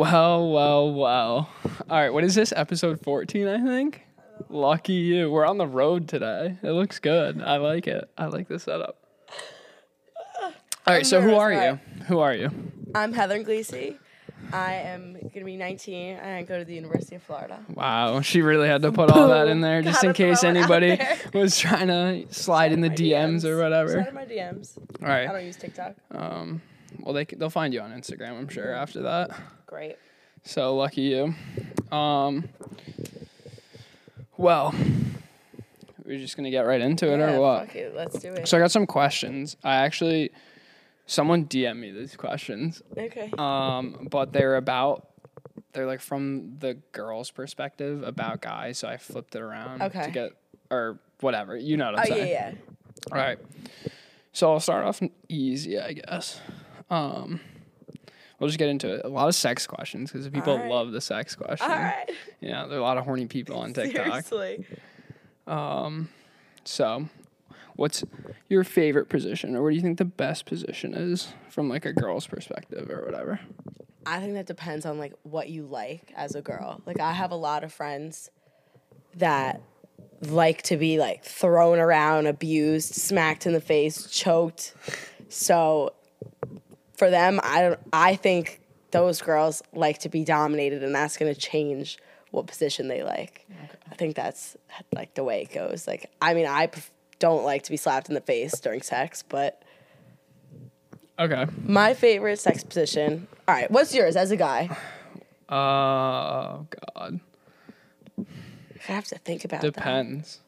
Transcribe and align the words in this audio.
Well, 0.00 0.50
well, 0.50 0.94
well. 0.94 1.50
All 1.90 2.00
right, 2.00 2.08
what 2.08 2.24
is 2.24 2.34
this? 2.34 2.54
Episode 2.56 3.02
14, 3.02 3.46
I 3.46 3.62
think? 3.62 4.00
Lucky 4.48 4.94
you. 4.94 5.30
We're 5.30 5.44
on 5.44 5.58
the 5.58 5.66
road 5.66 6.08
today. 6.08 6.56
It 6.62 6.70
looks 6.70 6.98
good. 6.98 7.42
I 7.42 7.58
like 7.58 7.86
it. 7.86 8.08
I 8.16 8.24
like 8.28 8.48
the 8.48 8.58
setup. 8.58 8.96
All 10.42 10.54
right, 10.86 11.04
so 11.04 11.20
who 11.20 11.34
are 11.34 11.52
you? 11.52 11.78
Who 12.06 12.20
are 12.20 12.34
you? 12.34 12.50
I'm 12.94 13.12
Heather 13.12 13.44
Gleesy. 13.44 13.98
I 14.54 14.72
am 14.76 15.18
gonna 15.34 15.44
be 15.44 15.58
19 15.58 16.16
and 16.16 16.34
I 16.34 16.44
go 16.44 16.58
to 16.58 16.64
the 16.64 16.74
University 16.74 17.16
of 17.16 17.22
Florida. 17.22 17.62
Wow, 17.68 18.22
she 18.22 18.40
really 18.40 18.68
had 18.68 18.80
to 18.80 18.92
put 18.92 19.10
all 19.10 19.28
that 19.28 19.48
in 19.48 19.60
there 19.60 19.82
just 19.82 20.02
in 20.02 20.08
Gotta 20.08 20.16
case 20.16 20.40
throw 20.40 20.48
it 20.48 20.56
out 20.56 20.60
anybody 20.82 20.96
there. 20.96 21.18
was 21.42 21.58
trying 21.58 21.88
to 21.88 22.24
slide 22.32 22.72
in 22.72 22.80
the 22.80 22.88
My 22.88 22.94
DMs 22.94 23.44
or 23.44 23.56
Slide 23.58 23.62
whatever. 23.62 23.98
in 23.98 24.14
my 24.14 24.24
DMs. 24.24 24.78
All 24.78 25.06
I 25.06 25.08
right. 25.26 25.26
don't 25.30 25.44
use 25.44 25.56
TikTok. 25.56 25.94
Um, 26.10 26.62
well, 26.98 27.14
they 27.14 27.24
they'll 27.24 27.50
find 27.50 27.72
you 27.72 27.80
on 27.80 27.92
Instagram, 27.92 28.38
I'm 28.38 28.48
sure, 28.48 28.72
after 28.72 29.02
that. 29.02 29.30
Great. 29.66 29.96
So 30.42 30.76
lucky 30.76 31.02
you. 31.02 31.34
Um, 31.96 32.48
well, 34.36 34.74
we're 36.04 36.18
just 36.18 36.36
gonna 36.36 36.50
get 36.50 36.62
right 36.62 36.80
into 36.80 37.12
it, 37.12 37.18
Yeah, 37.18 37.34
or 37.34 37.40
what? 37.40 37.66
Fuck 37.66 37.76
it. 37.76 37.94
Let's 37.94 38.18
do 38.18 38.32
it. 38.32 38.48
So 38.48 38.56
I 38.56 38.60
got 38.60 38.70
some 38.70 38.86
questions. 38.86 39.56
I 39.62 39.76
actually, 39.76 40.30
someone 41.06 41.46
DM 41.46 41.78
me 41.78 41.90
these 41.92 42.16
questions, 42.16 42.82
okay. 42.96 43.30
um, 43.38 44.08
but 44.10 44.32
they're 44.32 44.56
about, 44.56 45.08
they're 45.72 45.86
like 45.86 46.00
from 46.00 46.56
the 46.58 46.74
girl's 46.92 47.30
perspective 47.30 48.02
about 48.02 48.40
guys. 48.40 48.78
So 48.78 48.88
I 48.88 48.96
flipped 48.96 49.34
it 49.34 49.42
around 49.42 49.82
okay. 49.82 50.04
to 50.04 50.10
get, 50.10 50.32
or 50.70 50.98
whatever. 51.20 51.56
You 51.56 51.76
know 51.76 51.92
what 51.92 52.00
I'm 52.00 52.06
oh 52.06 52.16
yeah, 52.16 52.22
saying? 52.22 52.32
yeah. 52.32 52.52
All 53.12 53.18
right. 53.18 53.38
So 54.32 54.52
I'll 54.52 54.60
start 54.60 54.86
off 54.86 55.00
easy, 55.28 55.78
I 55.78 55.92
guess. 55.92 56.40
Um, 56.90 57.40
we'll 58.38 58.48
just 58.48 58.58
get 58.58 58.68
into 58.68 58.92
it. 58.92 59.02
A 59.04 59.08
lot 59.08 59.28
of 59.28 59.34
sex 59.34 59.66
questions 59.66 60.10
because 60.10 60.28
people 60.28 60.56
right. 60.56 60.68
love 60.68 60.92
the 60.92 61.00
sex 61.00 61.36
question. 61.36 61.70
All 61.70 61.76
right. 61.76 62.10
Yeah, 62.40 62.66
there 62.66 62.78
are 62.78 62.80
a 62.80 62.84
lot 62.84 62.98
of 62.98 63.04
horny 63.04 63.26
people 63.26 63.58
on 63.58 63.72
TikTok. 63.74 64.24
Seriously. 64.24 64.66
Um, 65.46 66.08
so, 66.64 67.08
what's 67.76 68.04
your 68.48 68.64
favorite 68.64 69.08
position, 69.08 69.56
or 69.56 69.62
what 69.62 69.70
do 69.70 69.76
you 69.76 69.82
think 69.82 69.98
the 69.98 70.04
best 70.04 70.46
position 70.46 70.94
is 70.94 71.28
from 71.48 71.68
like 71.68 71.84
a 71.84 71.92
girl's 71.92 72.26
perspective, 72.26 72.90
or 72.90 73.04
whatever? 73.04 73.40
I 74.06 74.18
think 74.20 74.34
that 74.34 74.46
depends 74.46 74.86
on 74.86 74.98
like 74.98 75.12
what 75.22 75.48
you 75.50 75.64
like 75.64 76.12
as 76.16 76.34
a 76.34 76.40
girl. 76.40 76.80
Like 76.86 77.00
I 77.00 77.12
have 77.12 77.30
a 77.30 77.36
lot 77.36 77.64
of 77.64 77.72
friends 77.72 78.30
that 79.16 79.60
like 80.22 80.62
to 80.62 80.76
be 80.76 80.98
like 80.98 81.24
thrown 81.24 81.78
around, 81.78 82.26
abused, 82.26 82.94
smacked 82.94 83.46
in 83.46 83.52
the 83.52 83.60
face, 83.60 84.06
choked. 84.10 84.74
So 85.28 85.94
for 87.00 87.10
them, 87.10 87.40
I 87.42 87.62
don't 87.62 87.80
I 87.92 88.14
think 88.14 88.60
those 88.92 89.22
girls 89.22 89.62
like 89.72 89.98
to 90.00 90.08
be 90.08 90.22
dominated 90.22 90.82
and 90.84 90.94
that's 90.94 91.16
going 91.16 91.32
to 91.34 91.40
change 91.40 91.98
what 92.30 92.46
position 92.46 92.88
they 92.88 93.02
like. 93.02 93.46
I 93.90 93.94
think 93.94 94.14
that's 94.14 94.56
like 94.92 95.14
the 95.14 95.24
way 95.24 95.42
it 95.42 95.52
goes. 95.52 95.86
Like 95.88 96.10
I 96.20 96.34
mean, 96.34 96.46
I 96.46 96.68
don't 97.18 97.42
like 97.44 97.62
to 97.64 97.70
be 97.70 97.76
slapped 97.76 98.08
in 98.08 98.14
the 98.14 98.20
face 98.20 98.60
during 98.60 98.82
sex, 98.82 99.24
but 99.28 99.62
Okay. 101.18 101.46
my 101.66 101.94
favorite 101.94 102.38
sex 102.38 102.62
position. 102.64 103.26
All 103.48 103.54
right, 103.54 103.70
what's 103.70 103.94
yours 103.94 104.16
as 104.16 104.30
a 104.30 104.36
guy? 104.36 104.68
Uh, 105.48 105.54
oh 105.54 106.66
God, 106.96 107.20
I 108.18 108.92
have 108.92 109.06
to 109.06 109.18
think 109.18 109.44
about 109.44 109.62
that. 109.62 110.40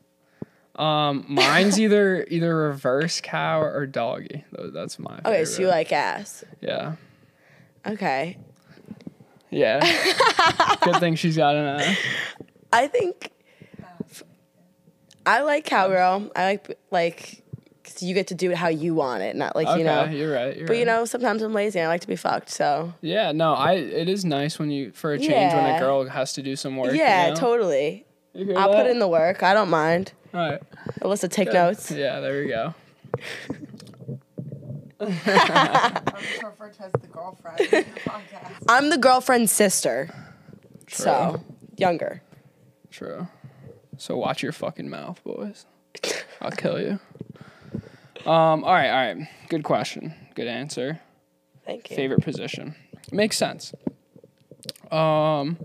Um, 0.76 1.24
mine's 1.28 1.78
either 1.78 2.24
either 2.30 2.54
reverse 2.56 3.20
cow 3.20 3.62
or 3.62 3.86
doggy. 3.86 4.44
That's 4.52 4.98
my. 4.98 5.16
Favorite. 5.16 5.30
Okay, 5.30 5.44
so 5.44 5.62
you 5.62 5.68
like 5.68 5.92
ass. 5.92 6.44
Yeah. 6.60 6.94
Okay. 7.86 8.38
Yeah. 9.50 9.80
Good 10.82 10.96
thing 10.96 11.14
she's 11.16 11.36
got 11.36 11.54
an 11.56 11.80
ass. 11.80 11.98
I 12.72 12.86
think 12.88 13.30
I 15.26 15.42
like 15.42 15.64
cowgirl. 15.64 16.30
I 16.34 16.44
like 16.44 16.78
like 16.90 17.42
'cause 17.84 18.02
you 18.02 18.14
get 18.14 18.28
to 18.28 18.34
do 18.34 18.50
it 18.50 18.56
how 18.56 18.68
you 18.68 18.94
want 18.94 19.22
it, 19.22 19.36
not 19.36 19.54
like 19.54 19.66
Okay, 19.68 19.78
you 19.80 19.84
know. 19.84 20.04
you're 20.06 20.32
right. 20.32 20.56
You're 20.56 20.66
But 20.66 20.78
you 20.78 20.84
know, 20.84 21.04
sometimes 21.04 21.42
I'm 21.42 21.52
lazy 21.52 21.78
and 21.80 21.86
I 21.86 21.88
like 21.90 22.00
to 22.00 22.08
be 22.08 22.16
fucked. 22.16 22.48
So 22.48 22.94
Yeah, 23.02 23.32
no, 23.32 23.52
I. 23.54 23.74
It 23.74 24.08
is 24.08 24.24
nice 24.24 24.58
when 24.58 24.70
you 24.70 24.90
for 24.92 25.12
a 25.12 25.18
change 25.18 25.52
when 25.52 25.66
a 25.74 25.78
girl 25.78 26.08
has 26.08 26.32
to 26.34 26.42
do 26.42 26.56
some 26.56 26.76
work. 26.76 26.94
yeah, 26.94 27.26
you 27.28 27.34
know? 27.34 27.40
totally. 27.40 28.06
I'll 28.34 28.72
that? 28.72 28.82
put 28.82 28.86
in 28.86 28.98
the 29.00 29.08
work. 29.08 29.42
I 29.42 29.52
don't 29.52 29.68
mind. 29.68 30.12
All 30.34 30.40
right. 30.40 30.62
Alyssa, 31.00 31.30
take 31.30 31.52
notes. 31.52 31.90
Yeah, 31.90 32.20
there 32.20 32.40
we 32.42 32.48
go. 32.48 32.74
I'm 35.00 35.08
just 35.10 36.42
referred 36.42 36.74
the 37.00 37.08
girlfriend 37.10 37.60
in 37.60 37.70
the 37.70 38.00
podcast. 38.00 38.52
I'm 38.68 38.90
the 38.90 38.98
girlfriend's 38.98 39.52
sister. 39.52 40.10
So 40.88 41.42
younger. 41.76 42.22
True. 42.90 43.26
So 43.96 44.16
watch 44.16 44.42
your 44.42 44.52
fucking 44.52 44.88
mouth, 44.88 45.22
boys. 45.24 45.66
I'll 46.40 46.50
kill 46.50 46.80
you. 46.80 46.98
Um. 48.30 48.64
All 48.64 48.72
right. 48.72 48.88
All 48.90 49.14
right. 49.14 49.28
Good 49.48 49.64
question. 49.64 50.14
Good 50.34 50.46
answer. 50.46 51.00
Thank 51.66 51.90
you. 51.90 51.96
Favorite 51.96 52.22
position. 52.22 52.74
Makes 53.10 53.36
sense. 53.36 53.74
Um. 54.90 55.58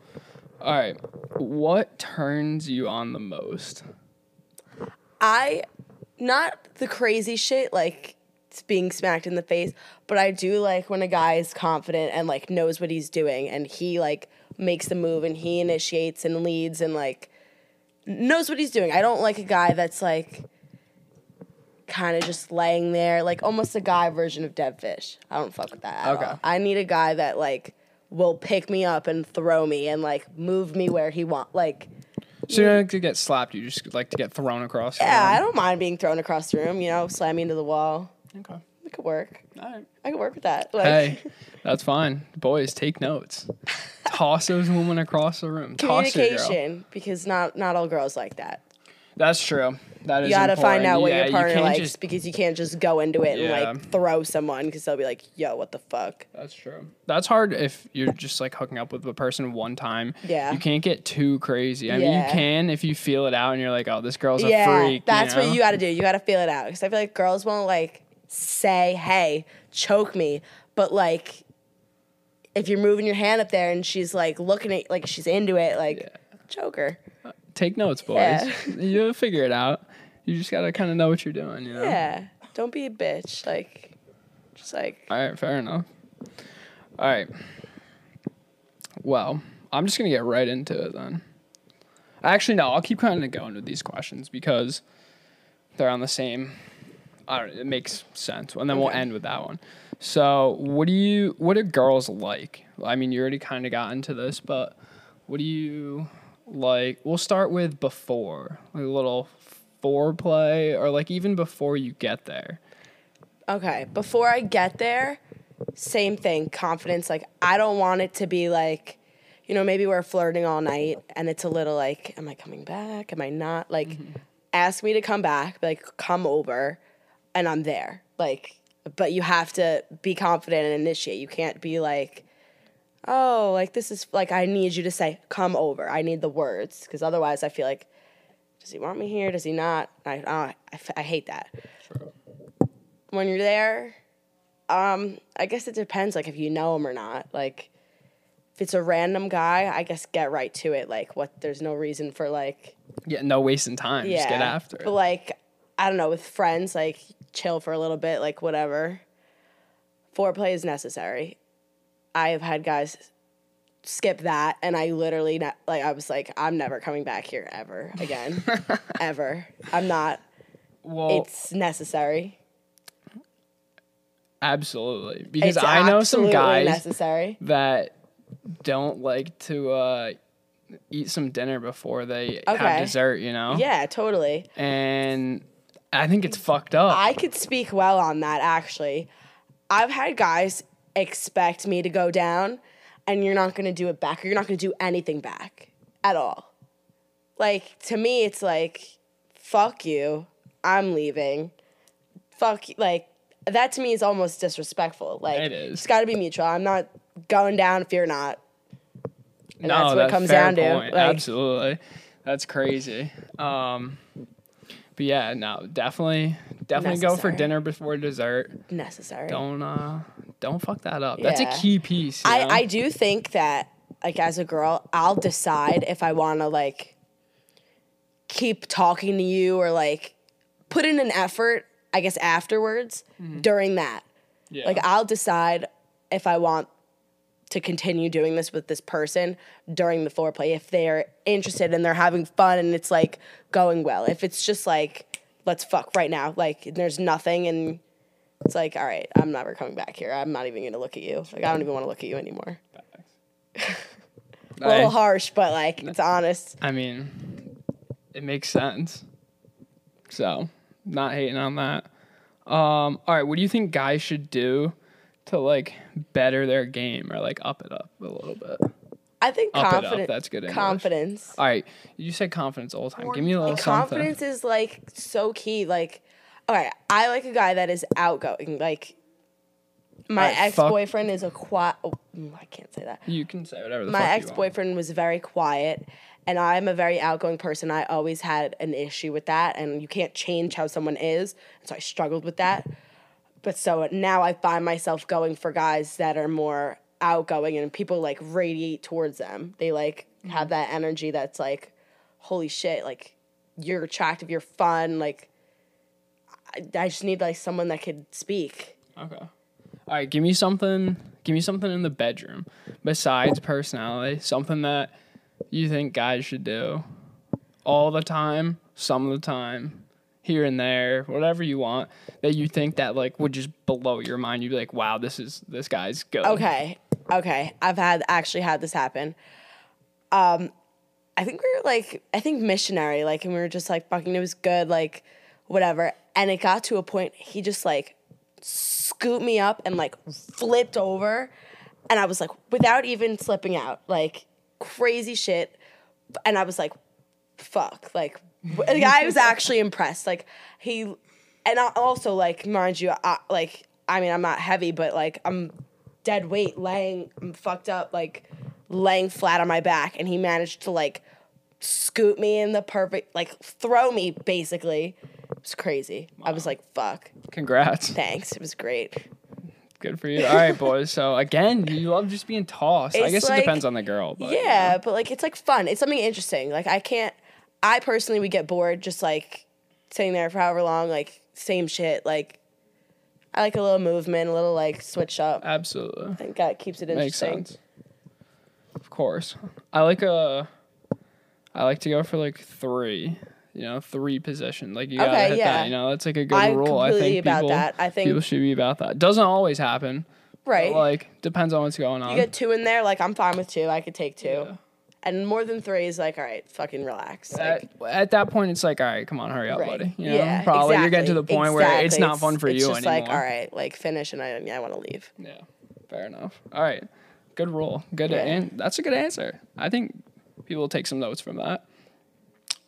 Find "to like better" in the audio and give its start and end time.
265.26-266.48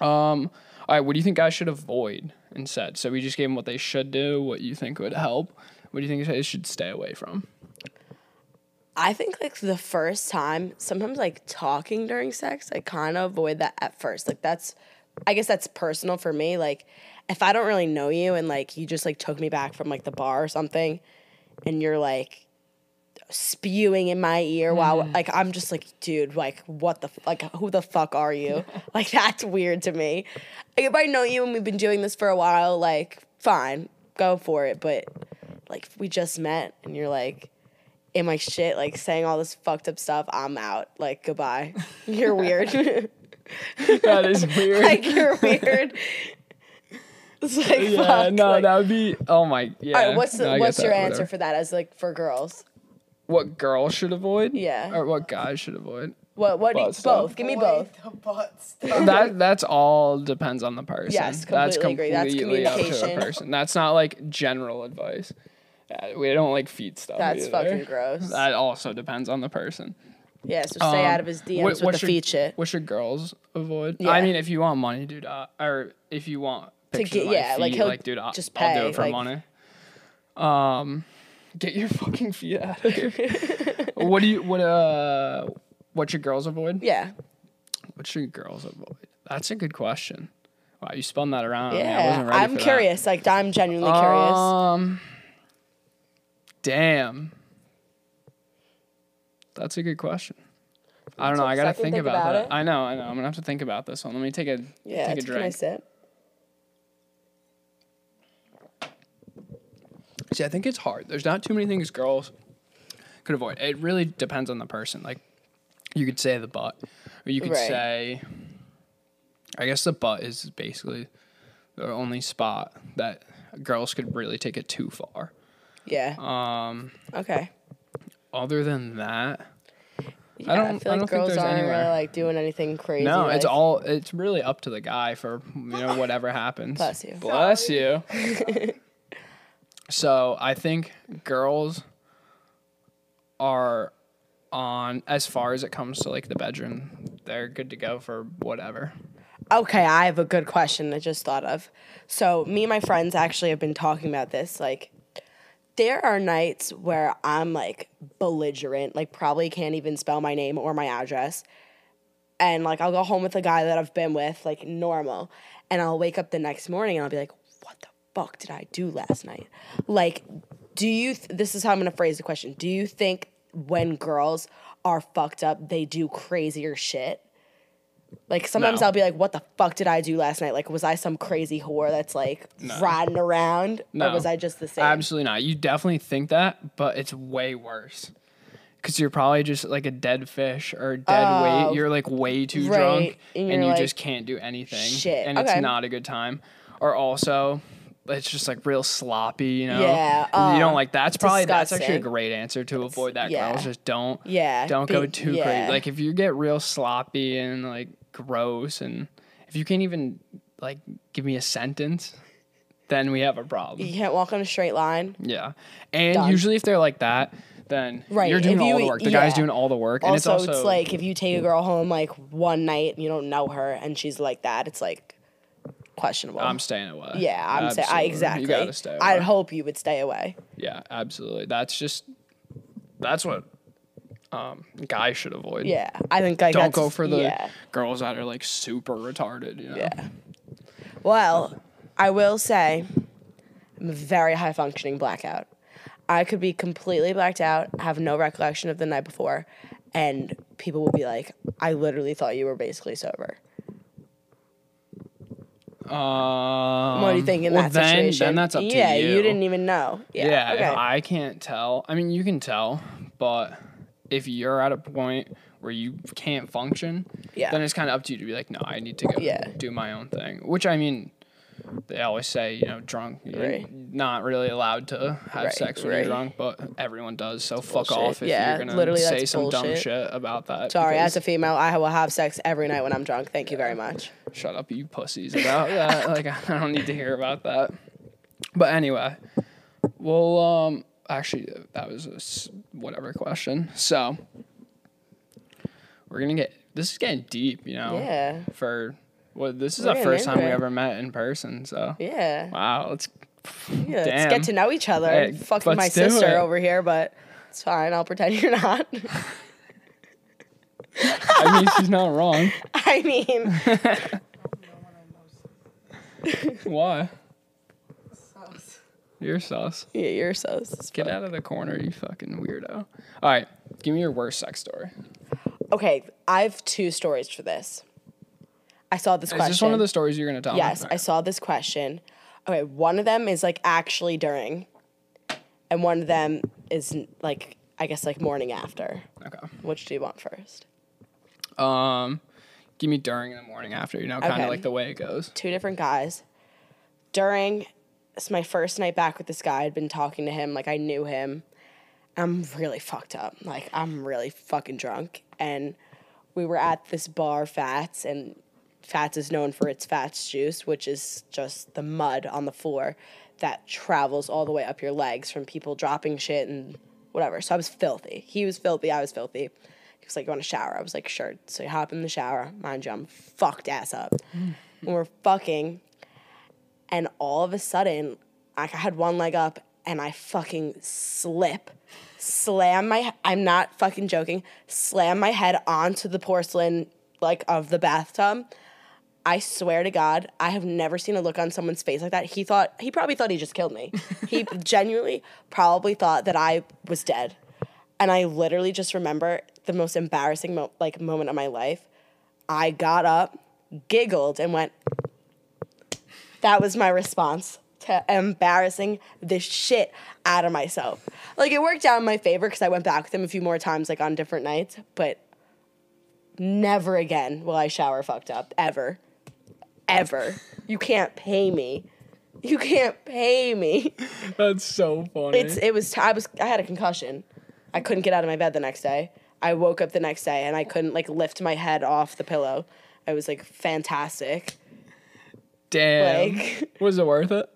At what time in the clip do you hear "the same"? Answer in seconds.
184.60-184.84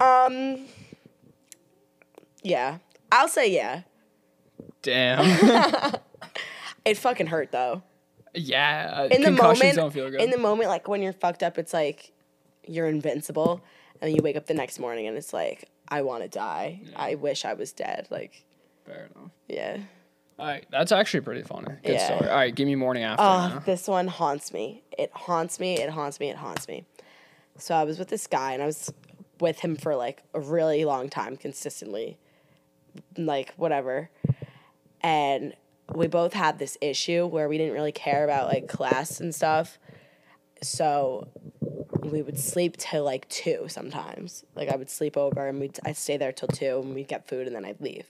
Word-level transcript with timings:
Um 0.00 0.66
Yeah. 2.42 2.78
I'll 3.12 3.28
say 3.28 3.50
yeah. 3.52 3.82
Damn. 4.82 5.94
It 6.82 6.96
fucking 6.96 7.26
hurt 7.26 7.52
though. 7.52 7.82
Yeah. 8.34 9.04
In 9.10 9.22
the 9.22 9.30
moment 9.30 9.74
don't 9.76 9.92
feel 9.92 10.10
good. 10.10 10.20
in 10.20 10.30
the 10.30 10.38
moment 10.38 10.68
like 10.68 10.88
when 10.88 11.02
you're 11.02 11.12
fucked 11.12 11.42
up 11.42 11.58
it's 11.58 11.72
like 11.72 12.12
you're 12.66 12.86
invincible 12.88 13.62
and 14.00 14.08
then 14.08 14.14
you 14.16 14.22
wake 14.22 14.36
up 14.36 14.46
the 14.46 14.54
next 14.54 14.78
morning 14.78 15.06
and 15.06 15.16
it's 15.16 15.32
like 15.32 15.68
I 15.88 16.02
want 16.02 16.22
to 16.22 16.28
die. 16.28 16.80
I 16.94 17.16
wish 17.16 17.44
I 17.44 17.54
was 17.54 17.72
dead. 17.72 18.06
Like 18.10 18.44
Fair 18.86 19.08
enough. 19.14 19.30
yeah. 19.48 19.78
All 20.38 20.46
right, 20.46 20.64
that's 20.70 20.90
actually 20.90 21.20
pretty 21.20 21.42
funny. 21.42 21.74
Good 21.84 21.92
Yeah. 21.94 22.06
story. 22.16 22.30
All 22.30 22.36
right, 22.36 22.54
give 22.54 22.66
me 22.66 22.74
morning 22.74 23.02
after. 23.02 23.22
Oh, 23.22 23.26
now. 23.56 23.62
this 23.66 23.86
one 23.86 24.06
haunts 24.06 24.54
me. 24.54 24.82
It 24.96 25.10
haunts 25.12 25.60
me. 25.60 25.74
It 25.78 25.90
haunts 25.90 26.18
me. 26.18 26.30
It 26.30 26.36
haunts 26.36 26.66
me. 26.66 26.84
So 27.58 27.74
I 27.74 27.84
was 27.84 27.98
with 27.98 28.08
this 28.08 28.26
guy 28.26 28.54
and 28.54 28.62
I 28.62 28.66
was 28.66 28.90
with 29.38 29.58
him 29.58 29.76
for 29.76 29.94
like 29.96 30.22
a 30.32 30.40
really 30.40 30.84
long 30.86 31.10
time, 31.10 31.36
consistently, 31.36 32.16
like 33.18 33.52
whatever. 33.56 34.08
And 35.02 35.54
we 35.94 36.06
both 36.06 36.32
had 36.32 36.58
this 36.58 36.78
issue 36.80 37.26
where 37.26 37.48
we 37.48 37.58
didn't 37.58 37.74
really 37.74 37.92
care 37.92 38.24
about 38.24 38.48
like 38.48 38.68
class 38.68 39.20
and 39.20 39.34
stuff. 39.34 39.78
So 40.62 41.28
we 42.02 42.22
would 42.22 42.38
sleep 42.38 42.76
till 42.76 43.04
like 43.04 43.28
two 43.28 43.66
sometimes. 43.68 44.44
Like 44.54 44.68
I 44.68 44.76
would 44.76 44.90
sleep 44.90 45.16
over 45.16 45.46
and 45.48 45.60
we'd 45.60 45.78
I'd 45.84 45.96
stay 45.96 46.16
there 46.16 46.32
till 46.32 46.48
two 46.48 46.80
and 46.82 46.94
we'd 46.94 47.08
get 47.08 47.28
food 47.28 47.46
and 47.46 47.54
then 47.54 47.64
I'd 47.64 47.80
leave. 47.80 48.06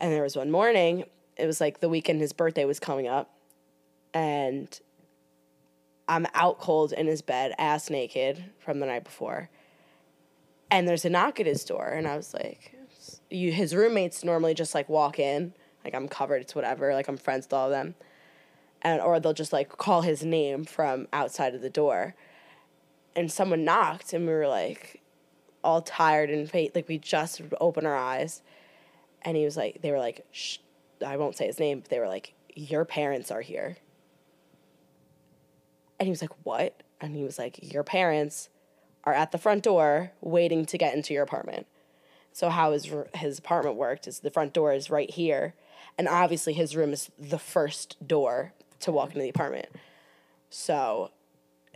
And 0.00 0.12
there 0.12 0.22
was 0.22 0.36
one 0.36 0.50
morning, 0.50 1.04
it 1.36 1.46
was 1.46 1.60
like 1.60 1.80
the 1.80 1.88
weekend 1.88 2.20
his 2.20 2.32
birthday 2.32 2.64
was 2.64 2.80
coming 2.80 3.06
up, 3.06 3.30
and 4.14 4.80
I'm 6.08 6.26
out 6.34 6.58
cold 6.58 6.92
in 6.92 7.06
his 7.06 7.22
bed, 7.22 7.54
ass 7.58 7.90
naked 7.90 8.44
from 8.58 8.80
the 8.80 8.86
night 8.86 9.04
before. 9.04 9.50
And 10.70 10.88
there's 10.88 11.04
a 11.04 11.10
knock 11.10 11.38
at 11.38 11.46
his 11.46 11.64
door, 11.64 11.88
and 11.88 12.06
I 12.06 12.16
was 12.16 12.32
like, 12.32 12.74
you, 13.28 13.52
his 13.52 13.74
roommates 13.74 14.24
normally 14.24 14.54
just 14.54 14.74
like 14.74 14.88
walk 14.88 15.18
in, 15.18 15.52
like 15.84 15.94
I'm 15.94 16.08
covered, 16.08 16.42
it's 16.42 16.54
whatever, 16.54 16.94
like 16.94 17.08
I'm 17.08 17.16
friends 17.16 17.46
with 17.46 17.52
all 17.52 17.66
of 17.66 17.72
them. 17.72 17.94
And 18.82 19.00
or 19.00 19.20
they'll 19.20 19.32
just 19.32 19.52
like 19.52 19.76
call 19.76 20.02
his 20.02 20.24
name 20.24 20.64
from 20.64 21.08
outside 21.12 21.54
of 21.54 21.60
the 21.60 21.70
door. 21.70 22.14
And 23.14 23.30
someone 23.30 23.64
knocked, 23.64 24.12
and 24.12 24.26
we 24.26 24.32
were 24.32 24.48
like 24.48 25.00
all 25.62 25.82
tired 25.82 26.30
and 26.30 26.50
fa- 26.50 26.68
like 26.74 26.88
we 26.88 26.98
just 26.98 27.42
opened 27.60 27.86
our 27.86 27.96
eyes 27.96 28.42
and 29.22 29.36
he 29.36 29.44
was 29.44 29.56
like 29.56 29.82
they 29.82 29.90
were 29.90 29.98
like 29.98 30.24
Shh, 30.32 30.58
i 31.04 31.16
won't 31.16 31.36
say 31.36 31.46
his 31.46 31.58
name 31.58 31.80
but 31.80 31.90
they 31.90 31.98
were 31.98 32.08
like 32.08 32.34
your 32.54 32.84
parents 32.84 33.30
are 33.30 33.42
here 33.42 33.76
and 35.98 36.06
he 36.06 36.10
was 36.10 36.22
like 36.22 36.32
what 36.44 36.82
and 37.00 37.14
he 37.14 37.22
was 37.22 37.38
like 37.38 37.72
your 37.72 37.82
parents 37.82 38.48
are 39.04 39.14
at 39.14 39.32
the 39.32 39.38
front 39.38 39.62
door 39.62 40.12
waiting 40.20 40.64
to 40.66 40.78
get 40.78 40.94
into 40.94 41.14
your 41.14 41.22
apartment 41.22 41.66
so 42.40 42.48
how 42.48 42.72
his 42.72 42.90
his 43.14 43.38
apartment 43.38 43.76
worked 43.76 44.06
is 44.06 44.20
the 44.20 44.30
front 44.30 44.54
door 44.54 44.72
is 44.72 44.88
right 44.88 45.10
here 45.10 45.52
and 45.98 46.08
obviously 46.08 46.54
his 46.54 46.74
room 46.74 46.90
is 46.90 47.10
the 47.18 47.38
first 47.38 47.96
door 48.06 48.54
to 48.78 48.90
walk 48.90 49.10
into 49.10 49.20
the 49.20 49.28
apartment 49.28 49.66
so 50.48 51.10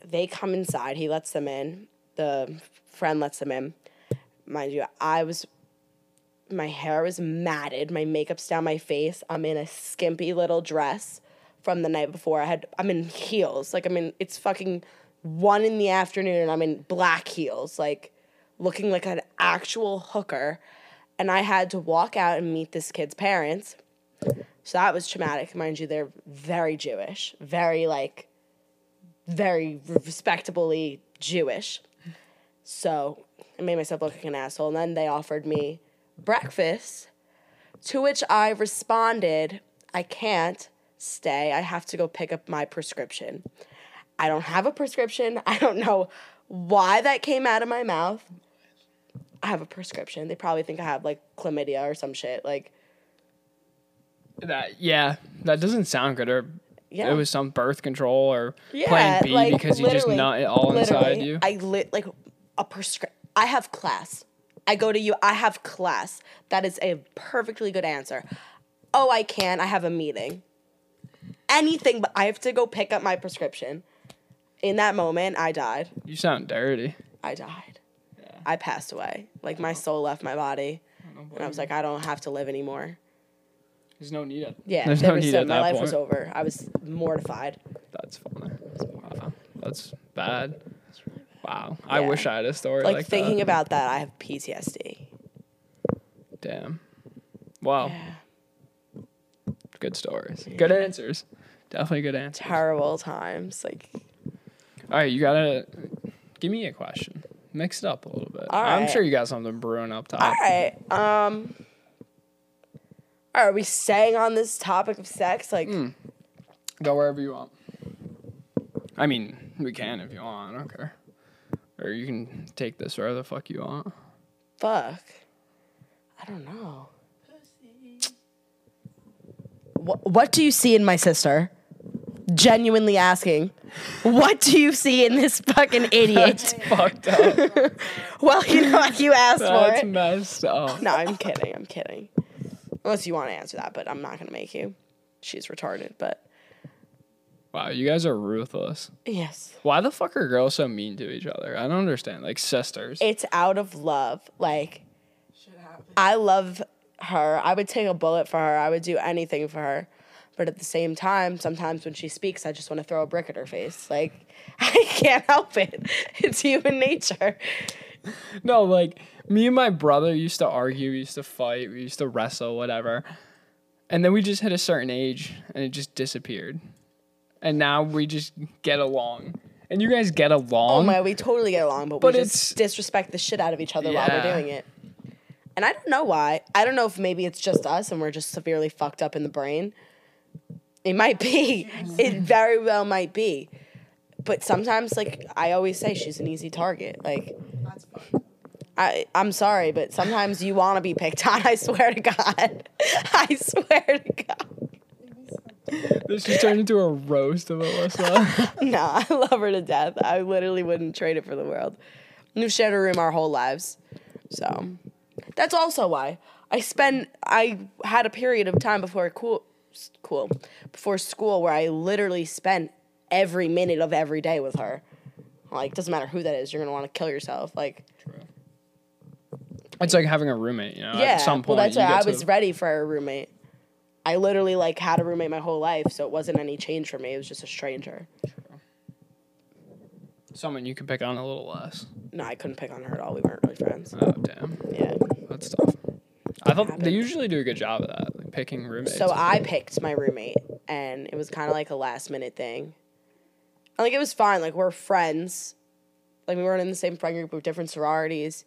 they 0.03 0.27
come 0.27 0.55
inside 0.55 0.97
he 0.97 1.07
lets 1.07 1.33
them 1.33 1.47
in 1.47 1.87
the 2.17 2.59
friend 2.91 3.21
lets 3.21 3.41
them 3.41 3.53
in 3.53 3.75
mind 4.47 4.73
you 4.73 4.83
i 5.03 5.23
was 5.23 5.47
my 6.51 6.69
hair 6.69 7.03
was 7.03 7.19
matted, 7.21 7.91
my 7.91 8.05
makeup's 8.05 8.47
down 8.47 8.65
my 8.65 8.79
face. 8.79 9.23
I'm 9.31 9.45
in 9.45 9.57
a 9.57 9.67
skimpy 9.67 10.33
little 10.33 10.61
dress 10.61 11.21
from 11.63 11.83
the 11.83 11.89
night 11.89 12.13
before. 12.13 12.43
I 12.43 12.45
had 12.45 12.67
I'm 12.79 12.91
in 12.91 13.05
heels. 13.05 13.73
Like 13.73 13.87
I'm 13.87 13.97
in 13.97 14.13
it's 14.21 14.39
fucking 14.39 14.83
one 15.23 15.65
in 15.65 15.79
the 15.79 15.89
afternoon 15.89 16.37
and 16.37 16.51
I'm 16.51 16.63
in 16.63 16.83
black 16.83 17.29
heels, 17.29 17.79
like 17.79 18.13
looking 18.65 18.91
like 18.91 19.07
an 19.07 19.21
actual 19.39 20.01
hooker. 20.01 20.59
And 21.19 21.31
I 21.31 21.43
had 21.43 21.71
to 21.71 21.79
walk 21.79 22.17
out 22.17 22.39
and 22.39 22.53
meet 22.53 22.73
this 22.73 22.91
kid's 22.91 23.15
parents. 23.15 23.77
So 24.65 24.79
that 24.79 24.95
was 24.95 25.07
traumatic. 25.07 25.55
Mind 25.55 25.79
you, 25.79 25.87
they're 25.87 26.11
very 26.27 26.77
Jewish, 26.77 27.37
very 27.41 27.87
like 27.87 28.29
very 29.27 29.81
respectably 29.87 31.01
Jewish. 31.21 31.81
So 32.63 33.25
I 33.59 33.63
made 33.63 33.77
myself 33.77 34.03
look 34.03 34.15
like 34.15 34.25
an 34.25 34.35
asshole. 34.35 34.69
And 34.69 34.77
then 34.77 34.95
they 34.95 35.07
offered 35.07 35.47
me 35.47 35.81
breakfast, 36.19 37.09
to 37.85 38.01
which 38.01 38.25
I 38.31 38.51
responded, 38.51 39.61
I 39.93 40.03
can't 40.03 40.69
stay. 40.99 41.53
I 41.53 41.61
have 41.61 41.85
to 41.87 41.97
go 41.97 42.09
pick 42.09 42.33
up 42.33 42.49
my 42.49 42.65
prescription. 42.65 43.43
I 44.19 44.29
don't 44.29 44.43
have 44.43 44.67
a 44.67 44.73
prescription. 44.73 45.41
I 45.47 45.59
don't 45.59 45.79
know 45.79 46.09
why 46.49 47.01
that 47.01 47.23
came 47.23 47.47
out 47.47 47.63
of 47.63 47.69
my 47.69 47.83
mouth. 47.83 48.25
I 49.45 49.49
have 49.49 49.61
a 49.61 49.67
prescription. 49.67 50.27
They 50.29 50.35
probably 50.35 50.63
think 50.63 50.81
I 50.81 50.85
have 50.85 51.05
like 51.05 51.21
chlamydia 51.37 51.83
or 51.91 51.95
some 51.95 52.15
shit. 52.15 52.45
Like, 52.47 52.73
That 54.39 54.81
yeah, 54.81 55.17
that 55.45 55.61
doesn't 55.61 55.85
sound 55.85 56.17
good. 56.17 56.29
Or 56.31 56.47
Yeah. 56.91 57.11
it 57.11 57.15
was 57.15 57.29
some 57.29 57.51
birth 57.51 57.83
control 57.83 58.33
or 58.33 58.55
yeah, 58.73 58.89
plan 58.89 59.23
B 59.23 59.31
like, 59.33 59.53
because 59.53 59.79
you 59.79 59.89
just 59.91 60.09
nut 60.09 60.41
it 60.41 60.45
all 60.45 60.75
inside 60.77 61.19
you. 61.23 61.39
I 61.43 61.53
lit 61.61 61.93
like 61.93 62.07
a 62.57 62.65
prescri- 62.65 63.11
I 63.37 63.45
have 63.47 63.71
class. 63.71 64.25
I 64.67 64.77
go 64.77 64.93
to 64.93 64.99
you. 64.99 65.15
I 65.23 65.35
have 65.35 65.63
class. 65.63 66.23
That 66.49 66.65
is 66.65 66.79
a 66.81 67.03
perfectly 67.15 67.71
good 67.71 67.85
answer. 67.85 68.25
Oh, 68.95 69.11
I 69.11 69.25
can. 69.25 69.61
I 69.61 69.67
have 69.67 69.85
a 69.85 69.91
meeting. 69.91 70.43
Anything, 71.51 72.01
but 72.01 72.13
I 72.17 72.25
have 72.27 72.41
to 72.41 72.53
go 72.53 72.67
pick 72.67 72.93
up 72.95 73.03
my 73.03 73.17
prescription. 73.17 73.83
In 74.63 74.77
that 74.77 74.95
moment, 74.95 75.37
I 75.37 75.53
died. 75.53 75.91
You 76.07 76.17
sound 76.17 76.49
dirty. 76.49 76.97
I 77.23 77.35
died. 77.35 77.74
I 78.47 78.57
passed 78.57 78.93
away. 78.93 79.27
Like 79.43 79.59
my 79.59 79.73
soul 79.73 80.03
left 80.03 80.23
my 80.23 80.35
body, 80.37 80.81
and 81.35 81.43
I 81.43 81.49
was 81.49 81.59
like, 81.59 81.71
I 81.71 81.83
don't 81.83 82.05
have 82.05 82.21
to 82.23 82.31
live 82.31 82.49
anymore. 82.49 82.99
There's 83.99 84.13
no 84.13 84.25
need. 84.25 84.43
At, 84.45 84.57
Yeah, 84.67 84.87
There's 84.87 85.01
there 85.01 85.11
no 85.11 85.15
was 85.17 85.25
need 85.25 85.31
so- 85.33 85.41
at 85.41 85.47
my 85.49 85.55
that 85.57 85.61
life 85.61 85.73
point. 85.73 85.83
was 85.83 85.95
over. 85.95 86.31
I 86.35 86.43
was 86.43 86.69
mortified. 86.83 87.59
That's 87.93 88.17
funny. 88.19 88.55
Wow. 88.81 89.33
That's 89.57 89.95
bad. 90.15 90.61
Wow. 91.47 91.77
I 91.87 92.01
wish 92.01 92.27
I 92.27 92.37
had 92.37 92.45
a 92.45 92.53
story 92.53 92.83
Like, 92.85 92.95
like, 92.97 93.07
thinking 93.07 93.37
that. 93.37 93.43
about 93.43 93.69
that, 93.71 93.89
I 93.91 93.99
have 93.99 94.11
PTSD. 94.19 95.07
Damn. 96.41 96.81
Wow. 97.63 97.87
Yeah. 97.87 99.03
Good 99.81 99.97
stories. 99.97 100.47
Good 100.57 100.73
answers. 100.73 101.25
Definitely 101.71 102.03
good 102.03 102.15
answers. 102.15 102.45
Terrible 102.47 102.99
times. 102.99 103.65
Like, 103.65 103.89
All 104.91 104.99
right, 104.99 105.11
you 105.11 105.21
gotta 105.21 105.67
give 106.41 106.51
me 106.51 106.67
a 106.67 106.73
question. 106.73 107.23
Mix 107.53 107.83
it 107.83 107.87
up 107.87 108.07
a 108.07 108.09
little 108.09 108.24
bit. 108.45 108.55
All 108.55 108.63
I'm 108.65 108.83
right. 108.83 108.91
sure 108.91 109.03
you 109.03 109.11
got 109.11 109.29
something 109.29 109.59
brewing 109.61 109.93
up 109.93 110.09
top. 110.09 110.21
all 110.23 110.33
right. 110.41 110.75
Um. 110.91 111.55
Are 113.35 113.51
we 113.53 113.65
staying 113.65 114.15
on 114.15 114.35
this 114.35 114.59
topic 114.59 114.99
of 114.99 115.07
sex? 115.09 115.53
Like, 115.53 115.69
Go 116.83 116.95
wherever 116.95 117.21
you 117.21 117.33
want. 117.33 117.51
I 118.97 119.07
mean, 119.07 119.53
we 119.59 119.73
can 119.73 119.99
if 120.01 120.13
you 120.13 120.21
want. 120.23 120.55
I 120.55 120.59
don't 120.59 120.69
care. 120.73 120.95
Or 121.83 121.91
you 121.91 122.07
can 122.07 122.47
take 122.55 122.79
this 122.79 122.97
wherever 122.97 123.17
the 123.17 123.25
fuck 123.25 123.51
you 123.51 123.61
want. 123.61 123.93
fuck. 124.61 125.03
I 126.23 126.25
don't 126.27 126.45
know. 126.45 126.89
What, 129.75 130.07
what 130.09 130.33
do 130.33 130.43
you 130.43 130.51
see 130.51 130.75
in 130.75 130.85
my 130.85 130.97
sister? 130.97 131.51
Genuinely 132.33 132.97
asking. 132.97 133.51
What 134.03 134.41
do 134.41 134.59
you 134.59 134.73
see 134.73 135.05
in 135.05 135.15
this 135.17 135.41
fucking 135.41 135.89
idiot? 135.93 136.55
Fucked 136.69 137.09
up. 137.09 137.73
well, 138.21 138.45
you 138.47 138.63
know 138.63 138.79
what? 138.79 138.99
You 138.99 139.13
asked 139.13 139.41
for 139.43 139.49
That's 139.49 139.83
it. 139.83 139.87
messed 139.89 140.45
up. 140.45 140.81
No, 140.81 140.95
I'm 140.95 141.17
kidding. 141.19 141.55
I'm 141.55 141.67
kidding. 141.67 142.09
Unless 142.85 143.07
you 143.07 143.15
want 143.15 143.29
to 143.29 143.35
answer 143.35 143.57
that, 143.59 143.75
but 143.75 143.89
I'm 143.89 144.01
not 144.01 144.13
going 144.19 144.27
to 144.27 144.33
make 144.33 144.55
you. 144.55 144.75
She's 145.21 145.47
retarded, 145.49 145.95
but 145.99 146.21
Wow, 147.53 147.69
you 147.69 147.87
guys 147.87 148.05
are 148.05 148.19
ruthless. 148.19 148.91
yes. 149.07 149.55
Why 149.63 149.81
the 149.81 149.91
fuck 149.93 150.17
are 150.17 150.27
girls 150.27 150.57
so 150.57 150.67
mean 150.67 150.97
to 150.97 151.09
each 151.11 151.25
other? 151.27 151.57
I 151.57 151.63
don't 151.69 151.79
understand. 151.79 152.23
Like 152.23 152.39
sisters. 152.39 152.99
It's 153.01 153.25
out 153.33 153.59
of 153.59 153.75
love. 153.77 154.21
Like, 154.39 154.83
Shit 155.45 155.57
happens. 155.59 155.87
I 155.97 156.17
love 156.17 156.61
her. 157.01 157.41
I 157.45 157.55
would 157.55 157.69
take 157.69 157.87
a 157.87 157.95
bullet 157.95 158.29
for 158.29 158.39
her. 158.39 158.57
I 158.59 158.71
would 158.71 158.83
do 158.83 158.97
anything 158.99 159.47
for 159.49 159.59
her. 159.59 159.89
But 160.37 160.49
at 160.49 160.59
the 160.59 160.65
same 160.65 160.95
time, 160.95 161.39
sometimes 161.39 161.85
when 161.85 161.95
she 161.95 162.09
speaks, 162.09 162.45
I 162.45 162.53
just 162.53 162.71
want 162.71 162.79
to 162.79 162.85
throw 162.85 163.03
a 163.03 163.07
brick 163.07 163.31
at 163.31 163.37
her 163.37 163.47
face. 163.47 163.89
Like, 163.89 164.13
I 164.61 164.85
can't 164.89 165.25
help 165.27 165.57
it. 165.57 165.89
It's 166.19 166.41
human 166.41 166.79
nature. 166.79 167.39
No, 168.43 168.63
like 168.63 168.99
me 169.29 169.47
and 169.47 169.55
my 169.55 169.71
brother 169.71 170.15
used 170.15 170.39
to 170.39 170.49
argue, 170.49 170.91
we 170.91 170.99
used 170.99 171.15
to 171.15 171.23
fight, 171.23 171.71
we 171.71 171.83
used 171.83 171.99
to 171.99 172.09
wrestle, 172.09 172.57
whatever. 172.57 173.05
And 173.91 174.05
then 174.05 174.13
we 174.13 174.23
just 174.23 174.43
hit 174.43 174.53
a 174.53 174.59
certain 174.59 174.91
age 174.91 175.35
and 175.55 175.65
it 175.65 175.71
just 175.71 175.95
disappeared. 175.95 176.61
And 177.43 177.59
now 177.59 177.83
we 177.83 178.07
just 178.07 178.33
get 178.63 178.79
along. 178.81 179.35
And 179.71 179.83
you 179.83 179.91
guys 179.91 180.11
get 180.11 180.33
oh 180.33 180.37
along. 180.37 180.83
Oh 180.83 180.83
my, 180.83 181.01
we 181.01 181.15
totally 181.15 181.51
get 181.51 181.65
along, 181.65 181.89
but, 181.89 182.01
But 182.01 182.15
we 182.15 182.21
just 182.21 182.57
disrespect 182.57 183.13
the 183.13 183.19
shit 183.19 183.41
out 183.41 183.53
of 183.55 183.61
each 183.61 183.77
other 183.77 183.93
while 183.93 184.09
we're 184.09 184.23
doing 184.23 184.49
it. 184.49 184.65
And 185.57 185.65
I 185.65 185.73
don't 185.73 185.89
know 185.89 186.05
why. 186.05 186.41
I 186.55 186.65
don't 186.65 186.75
know 186.75 186.87
if 186.87 186.99
maybe 186.99 187.27
it's 187.27 187.41
just 187.41 187.67
us 187.67 187.93
and 187.93 188.01
we're 188.01 188.11
just 188.11 188.31
severely 188.31 188.69
fucked 188.69 189.03
up 189.03 189.15
in 189.15 189.23
the 189.23 189.29
brain. 189.29 189.73
It 190.85 190.95
might 190.95 191.19
be. 191.19 191.69
Mm-hmm. 191.71 192.01
It 192.01 192.21
very 192.21 192.59
well 192.59 192.85
might 192.85 193.13
be. 193.13 193.49
But 194.23 194.43
sometimes, 194.43 194.97
like 194.97 195.27
I 195.37 195.53
always 195.53 195.79
say, 195.79 195.95
she's 195.95 196.21
an 196.21 196.27
easy 196.27 196.51
target. 196.51 197.03
Like 197.03 197.37
That's 197.63 197.85
fun. 197.87 198.23
I, 198.77 199.07
I'm 199.15 199.33
sorry, 199.33 199.73
but 199.73 199.93
sometimes 199.93 200.43
you 200.43 200.55
want 200.55 200.77
to 200.77 200.81
be 200.81 200.95
picked 200.95 201.27
on. 201.27 201.43
I 201.47 201.55
swear 201.55 201.93
to 201.93 202.01
God. 202.01 202.69
I 203.13 203.37
swear 203.41 203.85
to 203.87 204.25
God. 204.25 204.69
this 206.07 206.25
just 206.25 206.41
turned 206.41 206.61
into 206.61 206.79
a 206.79 206.93
roast 206.93 207.51
of 207.51 207.61
Alyssa. 207.61 208.63
No, 208.63 208.79
I 208.81 209.07
love 209.15 209.41
her 209.41 209.51
to 209.51 209.63
death. 209.63 209.95
I 210.03 210.21
literally 210.23 210.63
wouldn't 210.63 210.97
trade 210.97 211.17
it 211.17 211.25
for 211.25 211.37
the 211.37 211.45
world. 211.45 211.77
We've 212.35 212.53
shared 212.53 212.75
a 212.75 212.81
room 212.81 212.99
our 212.99 213.13
whole 213.13 213.31
lives. 213.31 213.79
So 214.31 214.71
that's 215.37 215.55
also 215.55 215.87
why 215.87 216.19
I 216.51 216.61
spent, 216.61 217.09
I 217.25 217.59
had 217.85 218.07
a 218.07 218.11
period 218.11 218.49
of 218.49 218.59
time 218.59 218.81
before 218.81 219.07
a 219.07 219.11
cool, 219.11 219.45
cool, 220.03 220.31
before 220.73 220.99
school 220.99 221.43
where 221.43 221.53
I 221.53 221.69
literally 221.69 222.25
spent 222.25 222.71
every 223.11 223.49
minute 223.49 223.81
of 223.81 223.93
every 223.93 224.21
day 224.21 224.41
with 224.41 224.57
her. 224.57 224.83
Like, 225.51 225.75
doesn't 225.75 225.91
matter 225.91 226.07
who 226.07 226.23
that 226.23 226.35
is, 226.35 226.53
you're 226.53 226.61
going 226.61 226.69
to 226.69 226.73
want 226.73 226.85
to 226.93 226.99
kill 226.99 227.09
yourself. 227.09 227.53
Like, 227.55 227.85
it's 229.81 229.95
like 229.95 230.07
having 230.07 230.29
a 230.29 230.37
roommate, 230.37 230.77
you 230.77 230.83
know. 230.83 230.93
yeah. 230.95 231.13
At 231.15 231.21
some 231.21 231.43
point, 231.43 231.57
well, 231.59 231.67
that's 231.67 231.77
why 231.77 231.99
I 231.99 232.03
to- 232.03 232.11
was 232.11 232.25
ready 232.25 232.53
for 232.53 232.81
a 232.81 232.85
roommate. 232.85 233.29
I 234.07 234.17
literally 234.17 234.55
like 234.57 234.79
had 234.79 235.01
a 235.01 235.05
roommate 235.05 235.31
my 235.31 235.39
whole 235.39 235.61
life, 235.61 235.87
so 235.91 236.05
it 236.05 236.11
wasn't 236.11 236.39
any 236.39 236.57
change 236.57 236.91
for 236.91 236.99
me. 236.99 237.15
It 237.15 237.17
was 237.19 237.29
just 237.29 237.43
a 237.43 237.47
stranger. 237.47 238.07
someone 240.35 240.67
you 240.67 240.75
can 240.75 240.87
pick 240.87 241.01
on 241.01 241.17
a 241.17 241.25
little 241.27 241.49
less. 241.49 241.87
No, 242.13 242.25
I 242.25 242.35
couldn't 242.35 242.57
pick 242.57 242.71
on 242.73 242.83
her 242.83 242.95
at 242.95 243.01
all. 243.01 243.15
We 243.15 243.21
weren't 243.23 243.41
really 243.45 243.55
friends. 243.57 243.95
Oh 244.01 244.13
damn, 244.13 244.59
Yeah. 244.73 244.95
that's 245.29 245.49
tough. 245.51 245.75
I 246.47 246.55
thought 246.55 246.79
they 246.79 246.91
usually 246.91 247.29
do 247.29 247.39
a 247.39 247.45
good 247.45 247.57
job 247.57 247.83
of 247.83 247.89
that, 247.89 248.17
like 248.17 248.33
picking 248.33 248.67
roommates. 248.67 248.97
So 248.97 249.11
I 249.13 249.41
picked 249.41 249.81
my 249.81 249.93
roommate, 249.93 250.37
and 250.69 251.07
it 251.07 251.17
was 251.17 251.31
kind 251.31 251.49
of 251.49 251.55
like 251.55 251.71
a 251.71 251.75
last 251.77 252.11
minute 252.11 252.37
thing. 252.37 252.75
And, 253.79 253.85
like 253.85 253.93
it 253.93 253.99
was 253.99 254.13
fine. 254.13 254.41
Like 254.41 254.55
we're 254.55 254.71
friends. 254.71 255.55
Like 256.27 256.37
we 256.37 256.43
weren't 256.43 256.63
in 256.63 256.69
the 256.71 256.75
same 256.75 256.97
friend 256.97 257.17
group 257.17 257.33
with 257.33 257.45
different 257.45 257.71
sororities. 257.71 258.45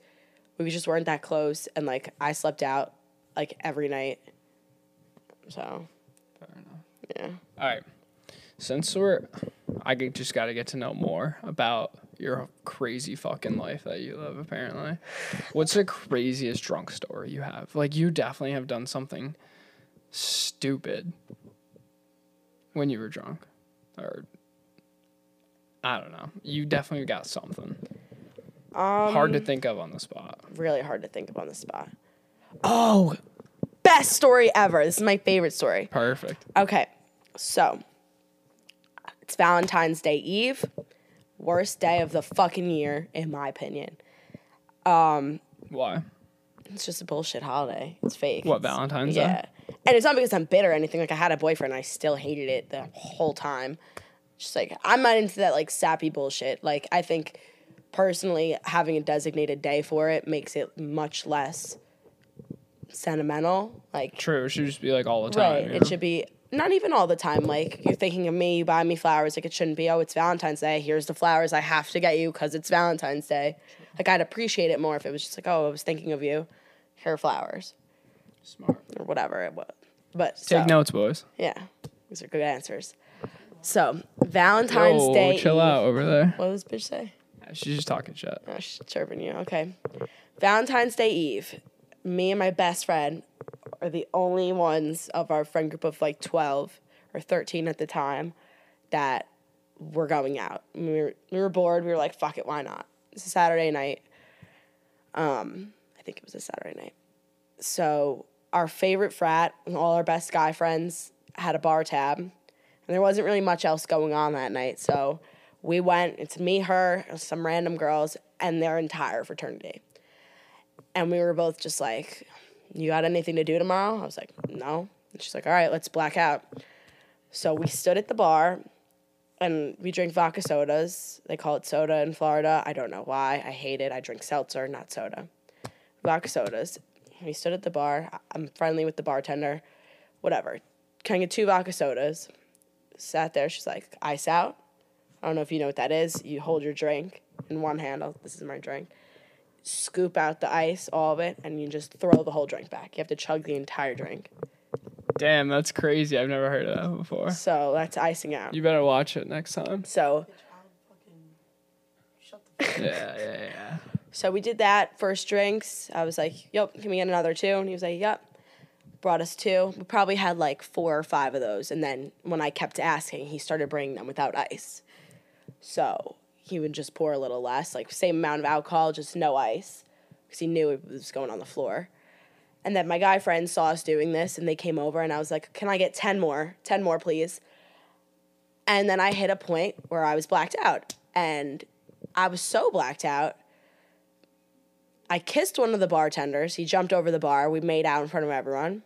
We 0.57 0.69
just 0.69 0.87
weren't 0.87 1.05
that 1.05 1.21
close, 1.21 1.67
and 1.75 1.85
like 1.85 2.13
I 2.19 2.31
slept 2.31 2.63
out 2.63 2.93
like 3.35 3.55
every 3.61 3.87
night. 3.87 4.19
So 5.49 5.87
Fair 6.39 6.49
enough. 6.55 6.81
yeah. 7.15 7.61
All 7.61 7.67
right. 7.67 7.83
Since 8.59 8.95
we're, 8.95 9.27
I 9.85 9.93
just 9.93 10.33
got 10.33 10.47
to 10.47 10.53
get 10.53 10.67
to 10.67 10.77
know 10.77 10.93
more 10.93 11.37
about 11.43 11.91
your 12.19 12.47
crazy 12.65 13.15
fucking 13.15 13.57
life 13.57 13.83
that 13.83 13.99
you 14.01 14.17
live. 14.17 14.37
Apparently, 14.37 14.97
what's 15.53 15.73
the 15.73 15.83
craziest 15.85 16.63
drunk 16.63 16.91
story 16.91 17.29
you 17.31 17.41
have? 17.41 17.73
Like 17.75 17.95
you 17.95 18.11
definitely 18.11 18.53
have 18.53 18.67
done 18.67 18.85
something 18.87 19.35
stupid 20.11 21.11
when 22.73 22.89
you 22.89 22.99
were 22.99 23.09
drunk, 23.09 23.39
or 23.97 24.23
I 25.83 25.99
don't 25.99 26.11
know. 26.11 26.29
You 26.43 26.65
definitely 26.65 27.05
got 27.05 27.25
something 27.27 27.75
Um, 28.75 29.13
hard 29.13 29.33
to 29.33 29.39
think 29.39 29.65
of 29.65 29.79
on 29.79 29.91
the 29.91 29.99
spot. 29.99 30.39
really 30.55 30.81
hard 30.81 31.01
to 31.03 31.07
think 31.07 31.29
of 31.29 31.37
on 31.37 31.47
the 31.47 31.55
spot. 31.55 31.89
Oh, 32.63 33.15
best 33.83 34.11
story 34.13 34.49
ever. 34.55 34.83
This 34.83 34.97
is 34.97 35.03
my 35.03 35.17
favorite 35.17 35.53
story. 35.53 35.87
Perfect. 35.91 36.45
Okay, 36.55 36.87
so 37.35 37.79
it's 39.21 39.35
Valentine's 39.35 40.01
Day 40.01 40.17
Eve. 40.17 40.63
Worst 41.37 41.79
day 41.79 42.01
of 42.01 42.11
the 42.11 42.21
fucking 42.21 42.69
year, 42.69 43.07
in 43.13 43.31
my 43.31 43.47
opinion. 43.47 43.97
Um, 44.85 45.39
Why? 45.69 46.03
It's 46.73 46.85
just 46.85 47.01
a 47.01 47.05
bullshit 47.05 47.43
holiday. 47.43 47.97
It's 48.03 48.15
fake. 48.15 48.45
What 48.45 48.61
Valentine's 48.61 49.15
Day? 49.15 49.21
Yeah. 49.21 49.45
And 49.85 49.95
it's 49.95 50.03
not 50.03 50.15
because 50.15 50.33
I'm 50.33 50.45
bitter 50.45 50.71
or 50.71 50.73
anything. 50.73 50.99
Like 50.99 51.11
I 51.11 51.15
had 51.15 51.31
a 51.31 51.37
boyfriend, 51.37 51.73
I 51.73 51.81
still 51.81 52.15
hated 52.15 52.49
it 52.49 52.69
the 52.69 52.87
whole 52.93 53.33
time. 53.33 53.77
Just 54.37 54.55
like 54.55 54.77
I'm 54.83 55.01
not 55.01 55.17
into 55.17 55.37
that 55.37 55.53
like 55.53 55.69
sappy 55.69 56.09
bullshit. 56.09 56.63
Like 56.63 56.87
I 56.91 57.01
think 57.01 57.39
personally 57.91 58.57
having 58.63 58.97
a 58.97 59.01
designated 59.01 59.61
day 59.61 59.81
for 59.81 60.09
it 60.09 60.27
makes 60.27 60.55
it 60.55 60.77
much 60.77 61.25
less 61.25 61.77
sentimental. 62.89 63.83
Like 63.93 64.17
True. 64.17 64.45
It 64.45 64.49
should 64.49 64.65
just 64.65 64.81
be 64.81 64.91
like 64.91 65.07
all 65.07 65.23
the 65.25 65.31
time. 65.31 65.53
right. 65.53 65.71
It 65.71 65.81
know? 65.81 65.87
should 65.87 65.99
be 65.99 66.25
not 66.51 66.71
even 66.71 66.93
all 66.93 67.07
the 67.07 67.15
time. 67.15 67.43
Like 67.43 67.83
you're 67.85 67.95
thinking 67.95 68.27
of 68.27 68.33
me, 68.33 68.57
you 68.59 68.65
buy 68.65 68.83
me 68.83 68.95
flowers. 68.95 69.35
Like 69.37 69.45
it 69.45 69.53
shouldn't 69.53 69.77
be. 69.77 69.89
Oh, 69.89 69.99
it's 69.99 70.13
Valentine's 70.13 70.61
Day. 70.61 70.79
Here's 70.79 71.05
the 71.07 71.13
flowers 71.13 71.53
I 71.53 71.59
have 71.59 71.89
to 71.91 71.99
get 71.99 72.17
you 72.17 72.31
because 72.31 72.55
it's 72.55 72.69
Valentine's 72.69 73.27
Day. 73.27 73.57
Like 73.97 74.07
I'd 74.07 74.21
appreciate 74.21 74.71
it 74.71 74.79
more 74.79 74.95
if 74.95 75.05
it 75.05 75.11
was 75.11 75.23
just 75.23 75.37
like, 75.37 75.47
oh, 75.47 75.67
I 75.67 75.69
was 75.71 75.83
thinking 75.83 76.11
of 76.11 76.23
you. 76.23 76.47
Here 76.95 77.13
are 77.13 77.17
flowers 77.17 77.73
Smart. 78.43 78.77
or 78.97 79.05
whatever 79.05 79.43
it 79.43 79.53
was. 79.53 79.69
But 80.15 80.37
Take 80.37 80.47
so, 80.47 80.65
notes, 80.65 80.89
boys. 80.91 81.25
Yeah, 81.37 81.53
these 82.09 82.23
are 82.23 82.27
good 82.27 82.41
answers. 82.41 82.95
So 83.61 84.01
Valentine's 84.23 85.03
Yo, 85.03 85.13
Day. 85.13 85.37
chill 85.37 85.55
Eve- 85.57 85.61
out 85.61 85.83
over 85.83 86.05
there. 86.05 86.33
What 86.37 86.47
does 86.47 86.63
bitch 86.63 86.83
say? 86.83 87.13
Uh, 87.45 87.53
she's 87.53 87.75
just 87.75 87.87
talking 87.87 88.13
shit. 88.15 88.37
Oh, 88.47 88.55
she's 88.59 88.79
chirping 88.87 89.19
you. 89.21 89.31
Okay. 89.31 89.75
Valentine's 90.39 90.95
Day 90.95 91.11
Eve. 91.11 91.59
Me 92.03 92.31
and 92.31 92.39
my 92.39 92.51
best 92.51 92.85
friend 92.85 93.23
are 93.81 93.89
the 93.89 94.07
only 94.13 94.51
ones 94.51 95.09
of 95.09 95.31
our 95.31 95.45
friend 95.45 95.69
group 95.69 95.83
of 95.83 96.01
like 96.01 96.19
12 96.19 96.79
or 97.13 97.19
13 97.19 97.67
at 97.67 97.77
the 97.77 97.87
time 97.87 98.33
that 98.89 99.27
were 99.79 100.07
going 100.07 100.39
out. 100.39 100.63
We 100.73 101.01
were, 101.01 101.13
we 101.31 101.39
were 101.39 101.49
bored. 101.49 101.83
We 101.83 101.91
were 101.91 101.97
like, 101.97 102.17
fuck 102.17 102.37
it, 102.37 102.45
why 102.45 102.61
not? 102.61 102.85
It's 103.11 103.25
a 103.25 103.29
Saturday 103.29 103.71
night. 103.71 104.01
Um, 105.13 105.73
I 105.97 106.01
think 106.03 106.17
it 106.17 106.25
was 106.25 106.35
a 106.35 106.39
Saturday 106.39 106.79
night. 106.79 106.93
So 107.59 108.25
our 108.53 108.67
favorite 108.67 109.13
frat 109.13 109.53
and 109.65 109.75
all 109.75 109.93
our 109.93 110.03
best 110.03 110.31
guy 110.31 110.51
friends 110.51 111.11
had 111.33 111.55
a 111.55 111.59
bar 111.59 111.83
tab, 111.83 112.19
and 112.19 112.31
there 112.87 113.01
wasn't 113.01 113.25
really 113.25 113.41
much 113.41 113.65
else 113.65 113.85
going 113.85 114.13
on 114.13 114.33
that 114.33 114.51
night. 114.51 114.79
So 114.79 115.19
we 115.61 115.79
went. 115.79 116.15
It's 116.19 116.39
me, 116.39 116.59
her, 116.59 117.05
some 117.15 117.45
random 117.45 117.77
girls, 117.77 118.17
and 118.39 118.61
their 118.61 118.77
entire 118.77 119.23
fraternity. 119.23 119.81
And 120.95 121.11
we 121.11 121.19
were 121.19 121.33
both 121.33 121.59
just 121.59 121.81
like, 121.81 122.27
"You 122.73 122.89
got 122.89 123.05
anything 123.05 123.35
to 123.37 123.43
do 123.43 123.57
tomorrow?" 123.57 123.99
I 124.01 124.05
was 124.05 124.17
like, 124.17 124.31
"No." 124.49 124.87
And 125.13 125.21
she's 125.21 125.33
like, 125.35 125.45
"All 125.47 125.53
right, 125.53 125.71
let's 125.71 125.87
black 125.87 126.17
out." 126.17 126.43
So 127.31 127.53
we 127.53 127.67
stood 127.67 127.97
at 127.97 128.07
the 128.07 128.13
bar 128.13 128.59
and 129.39 129.75
we 129.79 129.91
drink 129.91 130.13
vodka 130.13 130.41
sodas. 130.41 131.21
They 131.27 131.37
call 131.37 131.55
it 131.55 131.65
soda 131.65 132.01
in 132.01 132.13
Florida. 132.13 132.63
I 132.65 132.73
don't 132.73 132.89
know 132.89 133.03
why. 133.03 133.35
I 133.45 133.51
hate 133.51 133.81
it. 133.81 133.91
I 133.91 133.99
drink 133.99 134.23
seltzer, 134.23 134.67
not 134.67 134.91
soda. 134.91 135.27
Vodka 136.03 136.29
sodas. 136.29 136.79
We 137.23 137.33
stood 137.33 137.53
at 137.53 137.63
the 137.63 137.69
bar. 137.69 138.19
I'm 138.31 138.47
friendly 138.49 138.85
with 138.85 138.95
the 138.95 139.03
bartender. 139.03 139.61
Whatever. 140.21 140.59
Can 141.03 141.17
I 141.17 141.19
get 141.19 141.31
two 141.31 141.45
vodka 141.45 141.73
sodas? 141.73 142.29
Sat 142.97 143.33
there. 143.33 143.49
She's 143.49 143.67
like, 143.67 143.95
ice 144.01 144.27
out. 144.27 144.57
I 145.21 145.27
don't 145.27 145.35
know 145.35 145.41
if 145.41 145.51
you 145.51 145.59
know 145.59 145.65
what 145.67 145.75
that 145.77 145.91
is. 145.91 146.23
You 146.23 146.41
hold 146.41 146.63
your 146.63 146.73
drink 146.73 147.21
in 147.49 147.61
one 147.61 147.79
hand. 147.79 148.03
I'll- 148.03 148.15
This 148.23 148.35
is 148.35 148.41
my 148.43 148.57
drink. 148.57 148.89
Scoop 149.67 150.17
out 150.17 150.39
the 150.39 150.53
ice, 150.53 150.89
all 150.93 151.13
of 151.13 151.19
it, 151.19 151.37
and 151.43 151.59
you 151.59 151.67
just 151.67 151.93
throw 151.93 152.23
the 152.23 152.31
whole 152.31 152.45
drink 152.45 152.69
back. 152.69 152.97
You 152.97 153.01
have 153.01 153.07
to 153.07 153.15
chug 153.15 153.43
the 153.43 153.55
entire 153.55 153.95
drink. 153.95 154.29
Damn, 155.17 155.47
that's 155.47 155.71
crazy. 155.71 156.17
I've 156.17 156.29
never 156.29 156.49
heard 156.49 156.67
of 156.67 156.75
that 156.75 156.97
before. 156.97 157.31
So 157.31 157.71
that's 157.73 157.97
icing 157.97 158.33
out. 158.35 158.53
You 158.53 158.61
better 158.61 158.83
watch 158.83 159.17
it 159.17 159.27
next 159.27 159.53
time. 159.53 159.83
So 159.83 160.25
Shut 162.21 162.41
the 162.57 162.63
fuck 162.65 162.77
Yeah, 162.77 163.15
yeah, 163.17 163.43
yeah. 163.43 163.77
So 164.11 164.31
we 164.31 164.41
did 164.41 164.59
that 164.59 164.97
first 164.99 165.27
drinks. 165.27 165.91
I 165.93 166.03
was 166.05 166.17
like, 166.17 166.33
"Yep, 166.53 166.81
can 166.81 166.89
we 166.89 166.97
get 166.97 167.07
another 167.07 167.33
two? 167.33 167.47
And 167.47 167.67
he 167.67 167.73
was 167.73 167.83
like, 167.83 167.99
"Yep." 167.99 168.23
Brought 169.01 169.21
us 169.21 169.35
two. 169.35 169.73
We 169.77 169.83
probably 169.83 170.15
had 170.15 170.37
like 170.37 170.63
four 170.63 170.97
or 170.97 171.03
five 171.03 171.35
of 171.35 171.41
those, 171.41 171.69
and 171.69 171.83
then 171.83 172.11
when 172.23 172.41
I 172.41 172.49
kept 172.49 172.79
asking, 172.79 173.27
he 173.27 173.37
started 173.37 173.69
bringing 173.69 173.95
them 173.95 174.07
without 174.07 174.35
ice. 174.35 174.81
So 175.61 176.15
he 176.47 176.59
would 176.59 176.73
just 176.73 176.93
pour 176.93 177.13
a 177.13 177.17
little 177.17 177.41
less, 177.41 177.75
like 177.75 177.91
same 177.91 178.17
amount 178.17 178.39
of 178.39 178.45
alcohol, 178.45 178.91
just 178.91 179.15
no 179.15 179.35
ice, 179.35 179.83
because 180.27 180.39
he 180.39 180.47
knew 180.47 180.69
it 180.69 180.81
was 180.87 181.11
going 181.11 181.29
on 181.29 181.39
the 181.39 181.45
floor. 181.45 181.89
And 182.63 182.75
then 182.75 182.87
my 182.87 182.97
guy 182.97 183.19
friends 183.19 183.51
saw 183.51 183.67
us 183.67 183.83
doing 183.83 184.11
this, 184.11 184.37
and 184.37 184.47
they 184.47 184.55
came 184.55 184.77
over, 184.77 185.01
and 185.01 185.13
I 185.13 185.19
was 185.19 185.31
like, 185.31 185.53
"Can 185.53 185.69
I 185.69 185.77
get 185.77 185.93
ten 185.93 186.19
more? 186.19 186.55
Ten 186.63 186.83
more, 186.83 186.99
please." 186.99 187.39
And 188.65 188.89
then 188.89 188.99
I 188.99 189.13
hit 189.13 189.29
a 189.29 189.35
point 189.35 189.75
where 189.87 190.03
I 190.03 190.15
was 190.15 190.27
blacked 190.27 190.55
out, 190.61 190.95
and 191.15 191.63
I 192.15 192.27
was 192.27 192.41
so 192.41 192.69
blacked 192.69 193.05
out. 193.05 193.37
I 195.09 195.19
kissed 195.19 195.57
one 195.57 195.73
of 195.73 195.79
the 195.79 195.87
bartenders. 195.87 196.55
He 196.55 196.65
jumped 196.65 196.91
over 196.91 197.11
the 197.11 197.19
bar. 197.19 197.49
We 197.49 197.61
made 197.61 197.85
out 197.85 198.01
in 198.01 198.09
front 198.09 198.25
of 198.25 198.31
everyone. 198.31 198.83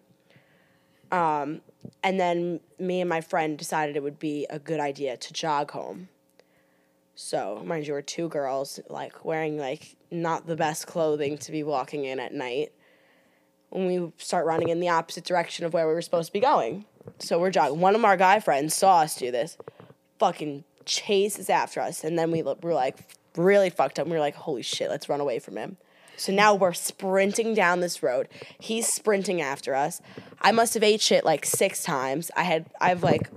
Um, 1.11 1.61
and 2.03 2.19
then 2.19 2.59
me 2.77 3.01
and 3.01 3.09
my 3.09 3.21
friend 3.21 3.57
decided 3.57 3.95
it 3.95 4.03
would 4.03 4.19
be 4.19 4.45
a 4.49 4.59
good 4.59 4.79
idea 4.79 5.17
to 5.17 5.33
jog 5.33 5.71
home. 5.71 6.09
So, 7.15 7.61
mind 7.65 7.87
you, 7.87 7.93
we're 7.93 8.01
two 8.01 8.29
girls, 8.29 8.79
like 8.89 9.25
wearing 9.25 9.57
like 9.57 9.95
not 10.09 10.47
the 10.47 10.55
best 10.55 10.87
clothing 10.87 11.37
to 11.39 11.51
be 11.51 11.63
walking 11.63 12.05
in 12.05 12.19
at 12.19 12.33
night. 12.33 12.71
When 13.69 13.87
we 13.87 14.11
start 14.17 14.45
running 14.45 14.69
in 14.69 14.79
the 14.79 14.89
opposite 14.89 15.23
direction 15.23 15.65
of 15.65 15.73
where 15.73 15.87
we 15.87 15.93
were 15.93 16.01
supposed 16.01 16.27
to 16.27 16.33
be 16.33 16.39
going. 16.39 16.85
So 17.19 17.39
we're 17.39 17.51
jogging. 17.51 17.79
One 17.79 17.95
of 17.95 18.03
our 18.03 18.17
guy 18.17 18.39
friends 18.39 18.75
saw 18.75 18.99
us 18.99 19.15
do 19.15 19.31
this, 19.31 19.57
fucking 20.19 20.63
chases 20.85 21.49
after 21.49 21.79
us. 21.79 22.03
And 22.03 22.17
then 22.17 22.31
we 22.31 22.43
we're 22.43 22.73
like 22.73 22.97
really 23.37 23.69
fucked 23.69 23.99
up. 23.99 24.07
We 24.07 24.13
were 24.13 24.19
like, 24.19 24.35
holy 24.35 24.61
shit, 24.61 24.89
let's 24.89 25.07
run 25.07 25.21
away 25.21 25.39
from 25.39 25.57
him. 25.57 25.77
So 26.17 26.31
now 26.31 26.53
we're 26.53 26.73
sprinting 26.73 27.53
down 27.53 27.79
this 27.79 28.03
road. 28.03 28.27
He's 28.59 28.87
sprinting 28.87 29.41
after 29.41 29.73
us. 29.73 30.01
I 30.41 30.51
must 30.51 30.73
have 30.75 30.83
ate 30.83 31.01
shit 31.01 31.25
like 31.25 31.45
six 31.45 31.83
times. 31.83 32.29
I 32.35 32.43
had 32.43 32.67
I've 32.79 33.03
like 33.03 33.29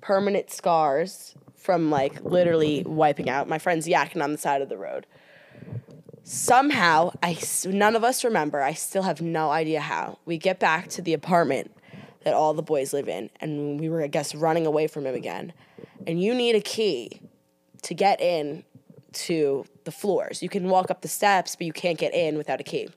permanent 0.00 0.50
scars 0.50 1.34
from 1.64 1.90
like 1.90 2.22
literally 2.22 2.82
wiping 2.84 3.30
out. 3.30 3.48
My 3.48 3.58
friend's 3.58 3.88
yakking 3.88 4.22
on 4.22 4.32
the 4.32 4.38
side 4.38 4.60
of 4.60 4.68
the 4.68 4.76
road. 4.76 5.06
Somehow, 6.22 7.12
I 7.22 7.38
none 7.66 7.96
of 7.96 8.04
us 8.04 8.22
remember. 8.22 8.60
I 8.60 8.74
still 8.74 9.02
have 9.02 9.22
no 9.22 9.50
idea 9.50 9.80
how. 9.80 10.18
We 10.26 10.36
get 10.36 10.60
back 10.60 10.88
to 10.88 11.02
the 11.02 11.14
apartment 11.14 11.74
that 12.22 12.34
all 12.34 12.52
the 12.52 12.62
boys 12.62 12.92
live 12.92 13.08
in, 13.08 13.30
and 13.40 13.80
we 13.80 13.88
were, 13.88 14.02
I 14.02 14.08
guess, 14.08 14.34
running 14.34 14.66
away 14.66 14.86
from 14.88 15.06
him 15.06 15.14
again. 15.14 15.54
And 16.06 16.22
you 16.22 16.34
need 16.34 16.54
a 16.54 16.60
key 16.60 17.22
to 17.82 17.94
get 17.94 18.20
in 18.20 18.64
to 19.12 19.64
the 19.84 19.92
floors. 19.92 20.42
You 20.42 20.50
can 20.50 20.68
walk 20.68 20.90
up 20.90 21.00
the 21.00 21.08
steps, 21.08 21.56
but 21.56 21.66
you 21.66 21.72
can't 21.72 21.98
get 21.98 22.12
in 22.12 22.36
without 22.36 22.60
a 22.60 22.64
key. 22.64 22.88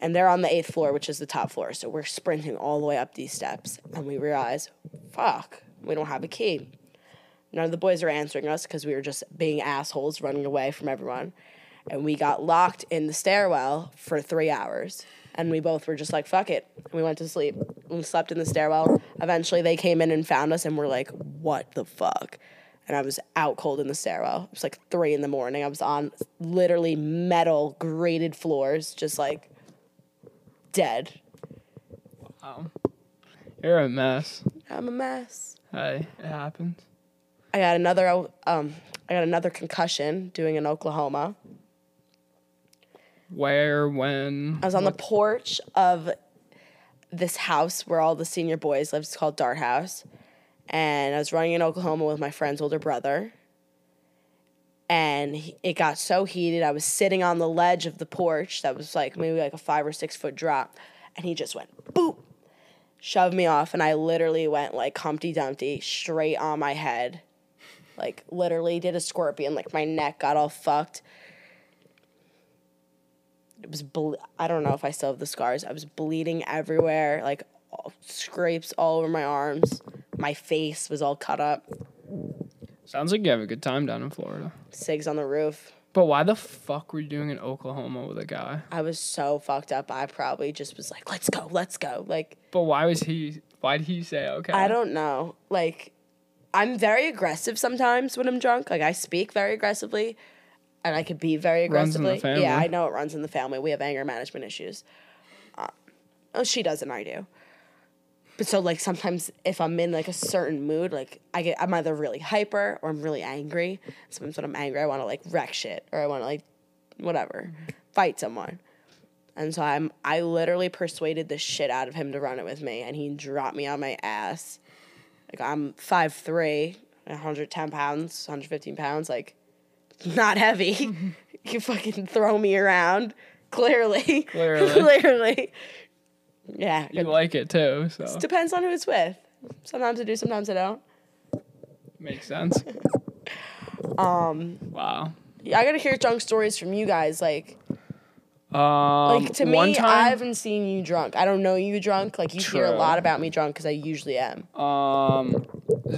And 0.00 0.14
they're 0.14 0.28
on 0.28 0.42
the 0.42 0.54
eighth 0.54 0.72
floor, 0.72 0.92
which 0.92 1.08
is 1.08 1.18
the 1.18 1.26
top 1.26 1.50
floor. 1.50 1.72
So 1.72 1.88
we're 1.88 2.04
sprinting 2.04 2.56
all 2.56 2.78
the 2.78 2.86
way 2.86 2.98
up 2.98 3.14
these 3.14 3.32
steps, 3.32 3.78
and 3.94 4.06
we 4.06 4.18
realize, 4.18 4.70
fuck, 5.10 5.62
we 5.82 5.94
don't 5.94 6.06
have 6.06 6.24
a 6.24 6.28
key. 6.28 6.68
None 7.52 7.64
of 7.64 7.70
the 7.70 7.76
boys 7.76 8.02
are 8.02 8.08
answering 8.08 8.46
us 8.46 8.64
because 8.64 8.84
we 8.84 8.94
were 8.94 9.00
just 9.00 9.24
being 9.36 9.60
assholes 9.60 10.20
running 10.20 10.44
away 10.44 10.70
from 10.70 10.88
everyone. 10.88 11.32
And 11.90 12.04
we 12.04 12.14
got 12.14 12.42
locked 12.42 12.84
in 12.90 13.06
the 13.06 13.12
stairwell 13.12 13.92
for 13.96 14.20
three 14.20 14.50
hours. 14.50 15.06
And 15.34 15.50
we 15.50 15.60
both 15.60 15.86
were 15.86 15.94
just 15.94 16.12
like, 16.12 16.26
fuck 16.26 16.50
it. 16.50 16.66
And 16.76 16.92
we 16.92 17.02
went 17.02 17.18
to 17.18 17.28
sleep. 17.28 17.54
We 17.88 18.02
slept 18.02 18.32
in 18.32 18.38
the 18.38 18.44
stairwell. 18.44 19.00
Eventually, 19.22 19.62
they 19.62 19.76
came 19.76 20.02
in 20.02 20.10
and 20.10 20.26
found 20.26 20.52
us, 20.52 20.66
and 20.66 20.76
we're 20.76 20.88
like, 20.88 21.10
what 21.10 21.72
the 21.74 21.84
fuck? 21.84 22.38
And 22.88 22.96
I 22.96 23.02
was 23.02 23.20
out 23.36 23.56
cold 23.56 23.80
in 23.80 23.86
the 23.86 23.94
stairwell. 23.94 24.44
It 24.44 24.50
was 24.50 24.62
like 24.62 24.78
three 24.90 25.14
in 25.14 25.20
the 25.20 25.28
morning. 25.28 25.62
I 25.62 25.68
was 25.68 25.80
on 25.80 26.10
literally 26.40 26.96
metal 26.96 27.76
grated 27.78 28.34
floors, 28.34 28.94
just 28.94 29.18
like 29.18 29.50
dead. 30.72 31.20
Wow. 32.42 32.66
You're 33.62 33.78
a 33.78 33.88
mess. 33.88 34.42
I'm 34.68 34.88
a 34.88 34.90
mess. 34.90 35.56
Hey, 35.70 36.06
it 36.18 36.24
happens. 36.26 36.80
I 37.52 37.58
got 37.58 37.76
another 37.76 38.08
um 38.46 38.74
I 39.08 39.14
got 39.14 39.22
another 39.22 39.50
concussion 39.50 40.30
doing 40.34 40.56
in 40.56 40.66
Oklahoma. 40.66 41.34
Where, 43.30 43.88
when? 43.88 44.58
I 44.62 44.66
was 44.66 44.74
on 44.74 44.84
the 44.84 44.92
porch 44.92 45.60
of 45.74 46.10
this 47.10 47.36
house 47.36 47.86
where 47.86 48.00
all 48.00 48.14
the 48.14 48.24
senior 48.24 48.56
boys 48.56 48.92
lived. 48.92 49.04
It's 49.04 49.16
called 49.16 49.36
Dart 49.36 49.58
House. 49.58 50.04
And 50.68 51.14
I 51.14 51.18
was 51.18 51.32
running 51.32 51.52
in 51.52 51.62
Oklahoma 51.62 52.04
with 52.04 52.18
my 52.18 52.30
friend's 52.30 52.60
older 52.60 52.78
brother. 52.78 53.32
And 54.88 55.36
he- 55.36 55.56
it 55.62 55.74
got 55.74 55.98
so 55.98 56.24
heated. 56.24 56.62
I 56.62 56.70
was 56.70 56.84
sitting 56.84 57.22
on 57.22 57.38
the 57.38 57.48
ledge 57.48 57.86
of 57.86 57.98
the 57.98 58.06
porch 58.06 58.62
that 58.62 58.76
was 58.76 58.94
like 58.94 59.16
maybe 59.16 59.38
like 59.38 59.52
a 59.52 59.58
five 59.58 59.86
or 59.86 59.92
six 59.92 60.16
foot 60.16 60.34
drop. 60.34 60.76
And 61.16 61.26
he 61.26 61.34
just 61.34 61.54
went 61.54 61.68
boop, 61.92 62.16
shoved 62.98 63.34
me 63.34 63.46
off. 63.46 63.74
And 63.74 63.82
I 63.82 63.94
literally 63.94 64.48
went 64.48 64.74
like 64.74 64.96
Humpty 64.96 65.32
Dumpty 65.32 65.80
straight 65.80 66.36
on 66.36 66.58
my 66.58 66.74
head. 66.74 67.20
Like 67.98 68.24
literally 68.30 68.80
did 68.80 68.94
a 68.94 69.00
scorpion. 69.00 69.54
Like 69.54 69.72
my 69.72 69.84
neck 69.84 70.20
got 70.20 70.36
all 70.36 70.48
fucked 70.48 71.02
it 73.62 73.70
was 73.70 73.82
ble- 73.82 74.18
I 74.38 74.48
don't 74.48 74.62
know 74.62 74.74
if 74.74 74.84
I 74.84 74.90
still 74.90 75.10
have 75.10 75.18
the 75.18 75.26
scars. 75.26 75.64
I 75.64 75.72
was 75.72 75.84
bleeding 75.84 76.46
everywhere, 76.46 77.20
like 77.22 77.42
all- 77.70 77.92
scrapes 78.00 78.72
all 78.78 78.98
over 78.98 79.08
my 79.08 79.24
arms. 79.24 79.82
My 80.16 80.34
face 80.34 80.88
was 80.88 81.02
all 81.02 81.16
cut 81.16 81.40
up. 81.40 81.66
Sounds 82.84 83.12
like 83.12 83.24
you 83.24 83.30
have 83.30 83.40
a 83.40 83.46
good 83.46 83.62
time 83.62 83.86
down 83.86 84.02
in 84.02 84.10
Florida. 84.10 84.52
Sigs 84.72 85.08
on 85.08 85.16
the 85.16 85.26
roof. 85.26 85.72
But 85.92 86.04
why 86.06 86.22
the 86.22 86.36
fuck 86.36 86.92
were 86.92 87.00
you 87.00 87.08
doing 87.08 87.30
in 87.30 87.38
Oklahoma 87.38 88.06
with 88.06 88.18
a 88.18 88.24
guy? 88.24 88.62
I 88.70 88.82
was 88.82 88.98
so 89.00 89.38
fucked 89.38 89.72
up. 89.72 89.90
I 89.90 90.06
probably 90.06 90.52
just 90.52 90.76
was 90.76 90.90
like, 90.90 91.10
"Let's 91.10 91.28
go, 91.28 91.48
let's 91.50 91.76
go." 91.76 92.04
Like 92.06 92.36
But 92.50 92.62
why 92.62 92.86
was 92.86 93.00
he? 93.00 93.42
Why 93.60 93.78
did 93.78 93.86
he 93.86 94.02
say 94.02 94.28
okay? 94.28 94.52
I 94.52 94.68
don't 94.68 94.92
know. 94.92 95.34
Like 95.50 95.92
I'm 96.54 96.78
very 96.78 97.08
aggressive 97.08 97.58
sometimes 97.58 98.16
when 98.16 98.26
I'm 98.28 98.38
drunk. 98.38 98.70
Like 98.70 98.82
I 98.82 98.92
speak 98.92 99.32
very 99.32 99.54
aggressively, 99.54 100.16
and 100.84 100.96
I 100.96 101.02
could 101.02 101.18
be 101.18 101.36
very 101.36 101.68
Runs 101.68 101.96
in 101.96 102.02
the 102.02 102.10
aggressively. 102.10 102.42
Yeah. 102.42 102.56
I 102.56 102.66
know 102.66 102.86
it 102.86 102.92
runs 102.92 103.14
in 103.14 103.22
the 103.22 103.28
family. 103.28 103.58
We 103.58 103.70
have 103.70 103.80
anger 103.80 104.04
management 104.04 104.44
issues. 104.44 104.84
Uh, 105.56 105.68
oh, 106.34 106.44
she 106.44 106.62
doesn't. 106.62 106.90
I 106.90 107.04
do. 107.04 107.26
But 108.38 108.46
so 108.46 108.60
like 108.60 108.78
sometimes 108.78 109.32
if 109.44 109.60
I'm 109.60 109.78
in 109.80 109.90
like 109.90 110.06
a 110.06 110.12
certain 110.12 110.62
mood, 110.62 110.92
like 110.92 111.20
I 111.34 111.42
get 111.42 111.60
I'm 111.60 111.74
either 111.74 111.94
really 111.94 112.20
hyper 112.20 112.78
or 112.82 112.90
I'm 112.90 113.02
really 113.02 113.22
angry. 113.22 113.80
Sometimes 114.10 114.36
when 114.36 114.44
I'm 114.44 114.56
angry, 114.56 114.80
I 114.80 114.86
want 114.86 115.02
to 115.02 115.06
like 115.06 115.20
wreck 115.26 115.52
shit 115.52 115.86
or 115.90 116.00
I 116.00 116.06
want 116.06 116.22
to 116.22 116.26
like 116.26 116.42
whatever 116.98 117.52
fight 117.92 118.20
someone. 118.20 118.60
And 119.34 119.52
so 119.52 119.62
I'm 119.62 119.92
I 120.04 120.20
literally 120.20 120.68
persuaded 120.68 121.28
the 121.28 121.36
shit 121.36 121.68
out 121.70 121.88
of 121.88 121.94
him 121.94 122.12
to 122.12 122.20
run 122.20 122.38
it 122.38 122.44
with 122.44 122.62
me, 122.62 122.82
and 122.82 122.94
he 122.94 123.08
dropped 123.08 123.56
me 123.56 123.66
on 123.66 123.80
my 123.80 123.96
ass. 124.04 124.60
Like 125.32 125.40
I'm 125.46 125.72
5'3", 125.74 126.76
110 127.06 127.70
pounds, 127.70 128.26
115 128.26 128.76
pounds, 128.76 129.08
like 129.08 129.34
not 130.04 130.38
heavy. 130.38 131.14
you 131.44 131.60
fucking 131.60 132.06
throw 132.06 132.38
me 132.38 132.56
around. 132.56 133.14
Clearly. 133.50 134.22
Clearly. 134.22 134.68
Clearly. 135.00 135.52
Yeah. 136.46 136.88
You 136.90 137.02
like 137.04 137.34
it 137.34 137.48
too, 137.48 137.88
so 137.90 138.18
Depends 138.18 138.52
on 138.52 138.62
who 138.62 138.70
it's 138.70 138.86
with. 138.86 139.16
Sometimes 139.64 140.00
I 140.00 140.04
do, 140.04 140.16
sometimes 140.16 140.48
I 140.50 140.54
don't. 140.54 140.80
makes 141.98 142.26
sense. 142.26 142.62
Um 143.96 144.58
Wow. 144.70 145.12
I 145.46 145.64
gotta 145.64 145.78
hear 145.78 145.96
drunk 145.96 146.20
stories 146.20 146.58
from 146.58 146.72
you 146.72 146.84
guys. 146.86 147.20
Like 147.22 147.56
Um, 148.52 149.24
Like 149.24 149.32
to 149.34 149.44
one 149.44 149.68
me, 149.68 149.74
time, 149.74 149.86
I 149.90 150.08
haven't 150.08 150.34
seen 150.36 150.66
you 150.66 150.82
drunk. 150.82 151.16
I 151.16 151.24
don't 151.26 151.42
know 151.42 151.56
you 151.56 151.80
drunk. 151.80 152.18
Like 152.18 152.34
you 152.34 152.40
hear 152.40 152.64
a 152.64 152.70
lot 152.70 152.98
about 152.98 153.20
me 153.20 153.28
drunk 153.28 153.54
because 153.54 153.66
I 153.66 153.70
usually 153.70 154.16
am. 154.16 154.46
Um, 154.58 155.46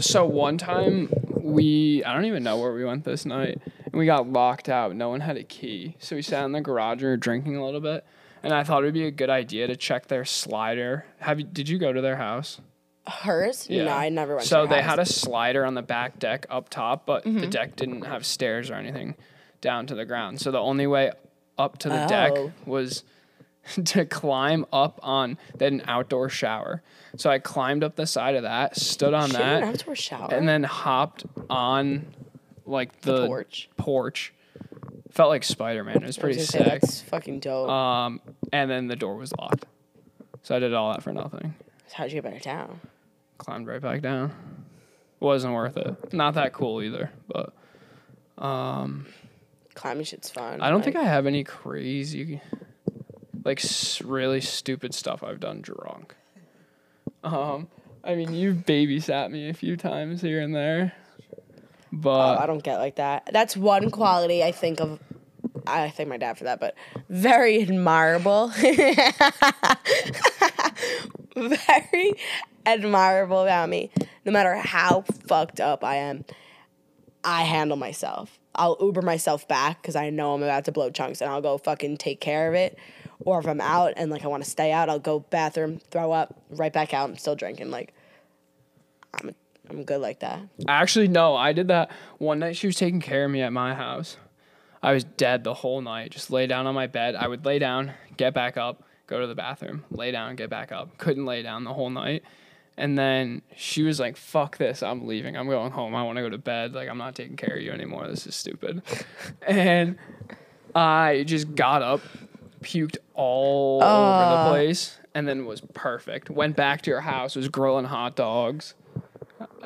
so 0.01 0.25
one 0.25 0.59
time 0.59 1.11
we, 1.37 2.03
I 2.05 2.13
don't 2.13 2.25
even 2.25 2.43
know 2.43 2.59
where 2.59 2.73
we 2.73 2.85
went 2.85 3.05
this 3.05 3.25
night, 3.25 3.61
and 3.85 3.95
we 3.95 4.07
got 4.07 4.29
locked 4.29 4.69
out. 4.69 4.97
No 4.97 5.09
one 5.11 5.21
had 5.21 5.37
a 5.37 5.45
key, 5.45 5.95
so 6.01 6.17
we 6.17 6.23
sat 6.23 6.45
in 6.45 6.53
the 6.53 6.61
garage 6.61 7.03
and 7.03 7.11
were 7.11 7.17
drinking 7.17 7.57
a 7.57 7.65
little 7.65 7.81
bit. 7.81 8.05
And 8.43 8.53
I 8.53 8.65
thought 8.65 8.83
it'd 8.83 8.95
be 8.95 9.05
a 9.05 9.11
good 9.11 9.31
idea 9.31 9.67
to 9.67 9.77
check 9.77 10.09
their 10.09 10.25
slider. 10.25 11.05
Have 11.19 11.39
you? 11.39 11.47
Did 11.47 11.69
you 11.69 11.79
go 11.79 11.93
to 11.93 12.01
their 12.01 12.17
house? 12.17 12.61
Hers? 13.07 13.67
Yeah. 13.71 13.85
No, 13.85 13.93
I 13.93 14.09
never 14.09 14.37
went. 14.37 14.47
So 14.47 14.67
they 14.67 14.77
house. 14.83 14.91
had 14.91 14.99
a 14.99 15.05
slider 15.07 15.65
on 15.65 15.75
the 15.75 15.83
back 15.83 16.19
deck 16.19 16.47
up 16.51 16.69
top, 16.69 17.07
but 17.07 17.23
the 17.25 17.31
Mm-hmm. 17.31 17.51
deck 17.51 17.77
didn't 17.77 18.03
have 18.07 18.25
stairs 18.27 18.71
or 18.71 18.75
anything 18.75 19.15
down 19.61 19.87
to 19.87 19.95
the 19.95 20.05
ground. 20.05 20.41
So 20.41 20.51
the 20.51 20.59
only 20.59 20.87
way 20.87 21.13
up 21.61 21.79
to 21.79 21.89
the 21.89 22.07
deck 22.07 22.33
Oh. 22.35 22.53
was 22.67 23.05
to 23.85 24.05
climb 24.07 24.65
up 24.73 24.99
on 25.03 25.37
then 25.57 25.75
an 25.75 25.83
outdoor 25.87 26.29
shower. 26.29 26.83
So 27.17 27.29
I 27.31 27.39
climbed 27.39 27.85
up 27.85 27.97
the 27.97 28.07
side 28.07 28.35
of 28.35 28.43
that, 28.45 28.77
stood 28.77 29.13
on 29.15 29.31
She 29.31 29.37
had 29.37 29.43
an 29.57 29.61
that, 29.61 29.69
outdoor 29.81 29.95
shower. 29.97 30.33
and 30.33 30.49
then 30.49 30.63
hopped 30.65 31.25
on 31.51 32.07
like 32.67 33.01
the, 33.03 33.21
The 33.23 33.27
porch. 33.27 33.69
porch. 33.77 34.33
Felt 35.11 35.29
like 35.29 35.43
Spider 35.45 35.83
Man. 35.85 35.97
It 35.97 36.07
was 36.07 36.19
I 36.19 36.27
was 36.27 36.37
pretty 36.37 36.41
say, 36.41 36.59
sick. 36.59 36.67
that's 36.81 37.01
fucking 37.03 37.41
dope. 37.41 37.69
Um, 37.69 38.21
and 38.53 38.71
then 38.71 38.87
the 38.87 38.95
door 38.97 39.17
was 39.17 39.33
locked. 39.39 39.67
So 40.43 40.55
I 40.57 40.59
did 40.61 40.73
all 40.73 40.93
that 40.93 41.03
for 41.03 41.13
nothing. 41.13 41.55
So 41.89 41.95
how'd 41.97 42.13
you 42.13 42.23
get 42.23 42.33
back 42.33 42.43
down? 42.43 42.81
climbed 43.39 43.67
right 43.67 43.81
back 43.83 44.03
down. 44.03 44.33
Wasn't 45.19 45.53
worth 45.53 45.77
it. 45.77 46.13
Not 46.13 46.35
that 46.35 46.53
cool 46.53 46.81
either, 46.83 47.11
but 47.27 47.53
Climbing 49.81 50.05
shit's 50.05 50.29
fun. 50.29 50.61
I 50.61 50.69
don't 50.69 50.85
think 50.85 50.97
I 50.97 51.05
have 51.05 51.27
any 51.27 51.43
crazy, 51.43 52.43
like 53.45 53.65
s- 53.65 54.03
really 54.03 54.43
stupid 54.43 54.93
stuff 54.95 55.23
I've 55.23 55.41
done 55.41 55.63
drunk. 55.63 56.15
Um, 57.25 57.69
I 58.05 58.15
mean, 58.15 58.35
you 58.35 58.53
babysat 58.55 59.31
me 59.31 59.49
a 59.49 59.55
few 59.55 59.79
times 59.79 60.21
here 60.21 60.41
and 60.43 60.55
there, 60.55 60.93
Oh, 61.33 61.37
but 61.93 62.39
I 62.41 62.47
don't 62.47 62.63
get 62.63 62.77
like 62.79 62.97
that. 62.97 63.31
That's 63.33 63.57
one 63.57 63.91
quality 63.91 64.45
I 64.45 64.53
think 64.53 64.81
of. 64.81 65.01
I 65.67 65.89
thank 65.91 66.09
my 66.11 66.17
dad 66.19 66.37
for 66.37 66.45
that, 66.45 66.61
but 66.61 66.75
very 67.09 67.63
admirable. 67.63 68.49
very 71.37 72.13
admirable 72.67 73.43
about 73.43 73.69
me. 73.69 73.91
No 74.25 74.33
matter 74.33 74.55
how 74.57 75.03
fucked 75.27 75.61
up 75.61 75.83
I 75.85 75.97
am, 75.97 76.25
I 77.25 77.43
handle 77.45 77.77
myself. 77.77 78.39
I'll 78.61 78.77
Uber 78.79 79.01
myself 79.01 79.49
back 79.49 79.81
because 79.81 79.97
I 79.97 80.11
know 80.11 80.35
I'm 80.35 80.43
about 80.43 80.67
to 80.67 80.73
blow 80.73 80.91
chunks, 80.91 81.23
and 81.23 81.31
I'll 81.31 81.41
go 81.41 81.57
fucking 81.57 81.97
take 81.97 82.21
care 82.21 82.47
of 82.47 82.55
it. 82.55 82.79
Or 83.21 83.41
if 83.41 83.47
I'm 83.47 83.61
out 83.61 83.95
and 83.97 84.11
like 84.11 84.23
I 84.23 84.29
want 84.29 84.45
to 84.45 84.51
stay 84.51 84.71
out, 84.71 84.91
I'll 84.91 84.99
go 84.99 85.21
bathroom, 85.21 85.81
throw 85.91 86.13
up, 86.13 86.39
right 86.51 86.73
back 86.73 86.93
out. 86.93 87.09
I'm 87.09 87.17
still 87.17 87.35
drinking. 87.35 87.71
Like 87.71 87.95
I'm, 89.15 89.35
I'm 89.71 89.85
good 89.85 90.03
like 90.03 90.21
that. 90.21 90.43
actually 90.69 91.09
no, 91.09 91.35
I 91.35 91.55
did 91.55 91.69
that 91.69 91.91
one 92.19 92.39
night. 92.41 92.55
She 92.55 92.67
was 92.67 92.77
taking 92.77 93.01
care 93.01 93.25
of 93.25 93.31
me 93.31 93.41
at 93.41 93.53
my 93.53 93.75
house. 93.75 94.19
I 94.83 94.93
was 94.93 95.05
dead 95.05 95.43
the 95.43 95.55
whole 95.55 95.81
night. 95.81 96.11
Just 96.11 96.31
lay 96.31 96.47
down 96.47 96.67
on 96.67 96.75
my 96.75 96.87
bed. 96.87 97.15
I 97.15 97.29
would 97.29 97.47
lay 97.47 97.59
down, 97.59 97.95
get 98.19 98.35
back 98.35 98.59
up, 98.59 98.83
go 99.07 99.21
to 99.21 99.27
the 99.27 99.35
bathroom, 99.35 99.85
lay 99.91 100.11
down, 100.11 100.37
get 100.37 100.51
back 100.51 100.71
up. 100.71 100.99
Couldn't 100.99 101.25
lay 101.25 101.43
down 101.43 101.65
the 101.65 101.73
whole 101.73 101.91
night. 101.91 102.25
And 102.77 102.99
then 102.99 103.43
she 103.57 103.83
was 103.83 104.01
like, 104.01 104.17
fuck 104.17 104.57
this. 104.57 104.83
I'm 104.83 105.07
leaving. 105.07 105.37
I'm 105.37 105.49
going 105.49 105.71
home. 105.71 105.95
I 105.95 106.03
want 106.03 106.17
to 106.17 106.23
go 106.23 106.31
to 106.31 106.39
bed. 106.39 106.73
Like, 106.73 106.89
I'm 106.89 106.99
not 106.99 107.15
taking 107.15 107.37
care 107.37 107.57
of 107.57 107.63
you 107.63 107.73
anymore. 107.73 108.09
This 108.09 108.27
is 108.27 108.35
stupid. 108.35 108.83
and 109.47 109.99
I 110.75 111.25
just 111.27 111.55
got 111.55 111.83
up, 111.83 112.01
puked 112.63 112.97
all 113.15 113.83
over 113.83 114.45
the 114.45 114.51
place, 114.51 114.99
and 115.15 115.29
then 115.29 115.45
was 115.45 115.61
perfect. 115.75 116.31
Went 116.31 116.57
back 116.57 116.83
to 116.83 116.93
her 116.93 117.01
house, 117.03 117.37
was 117.37 117.49
grilling 117.49 117.87
hot 117.87 118.17
dogs. 118.17 118.75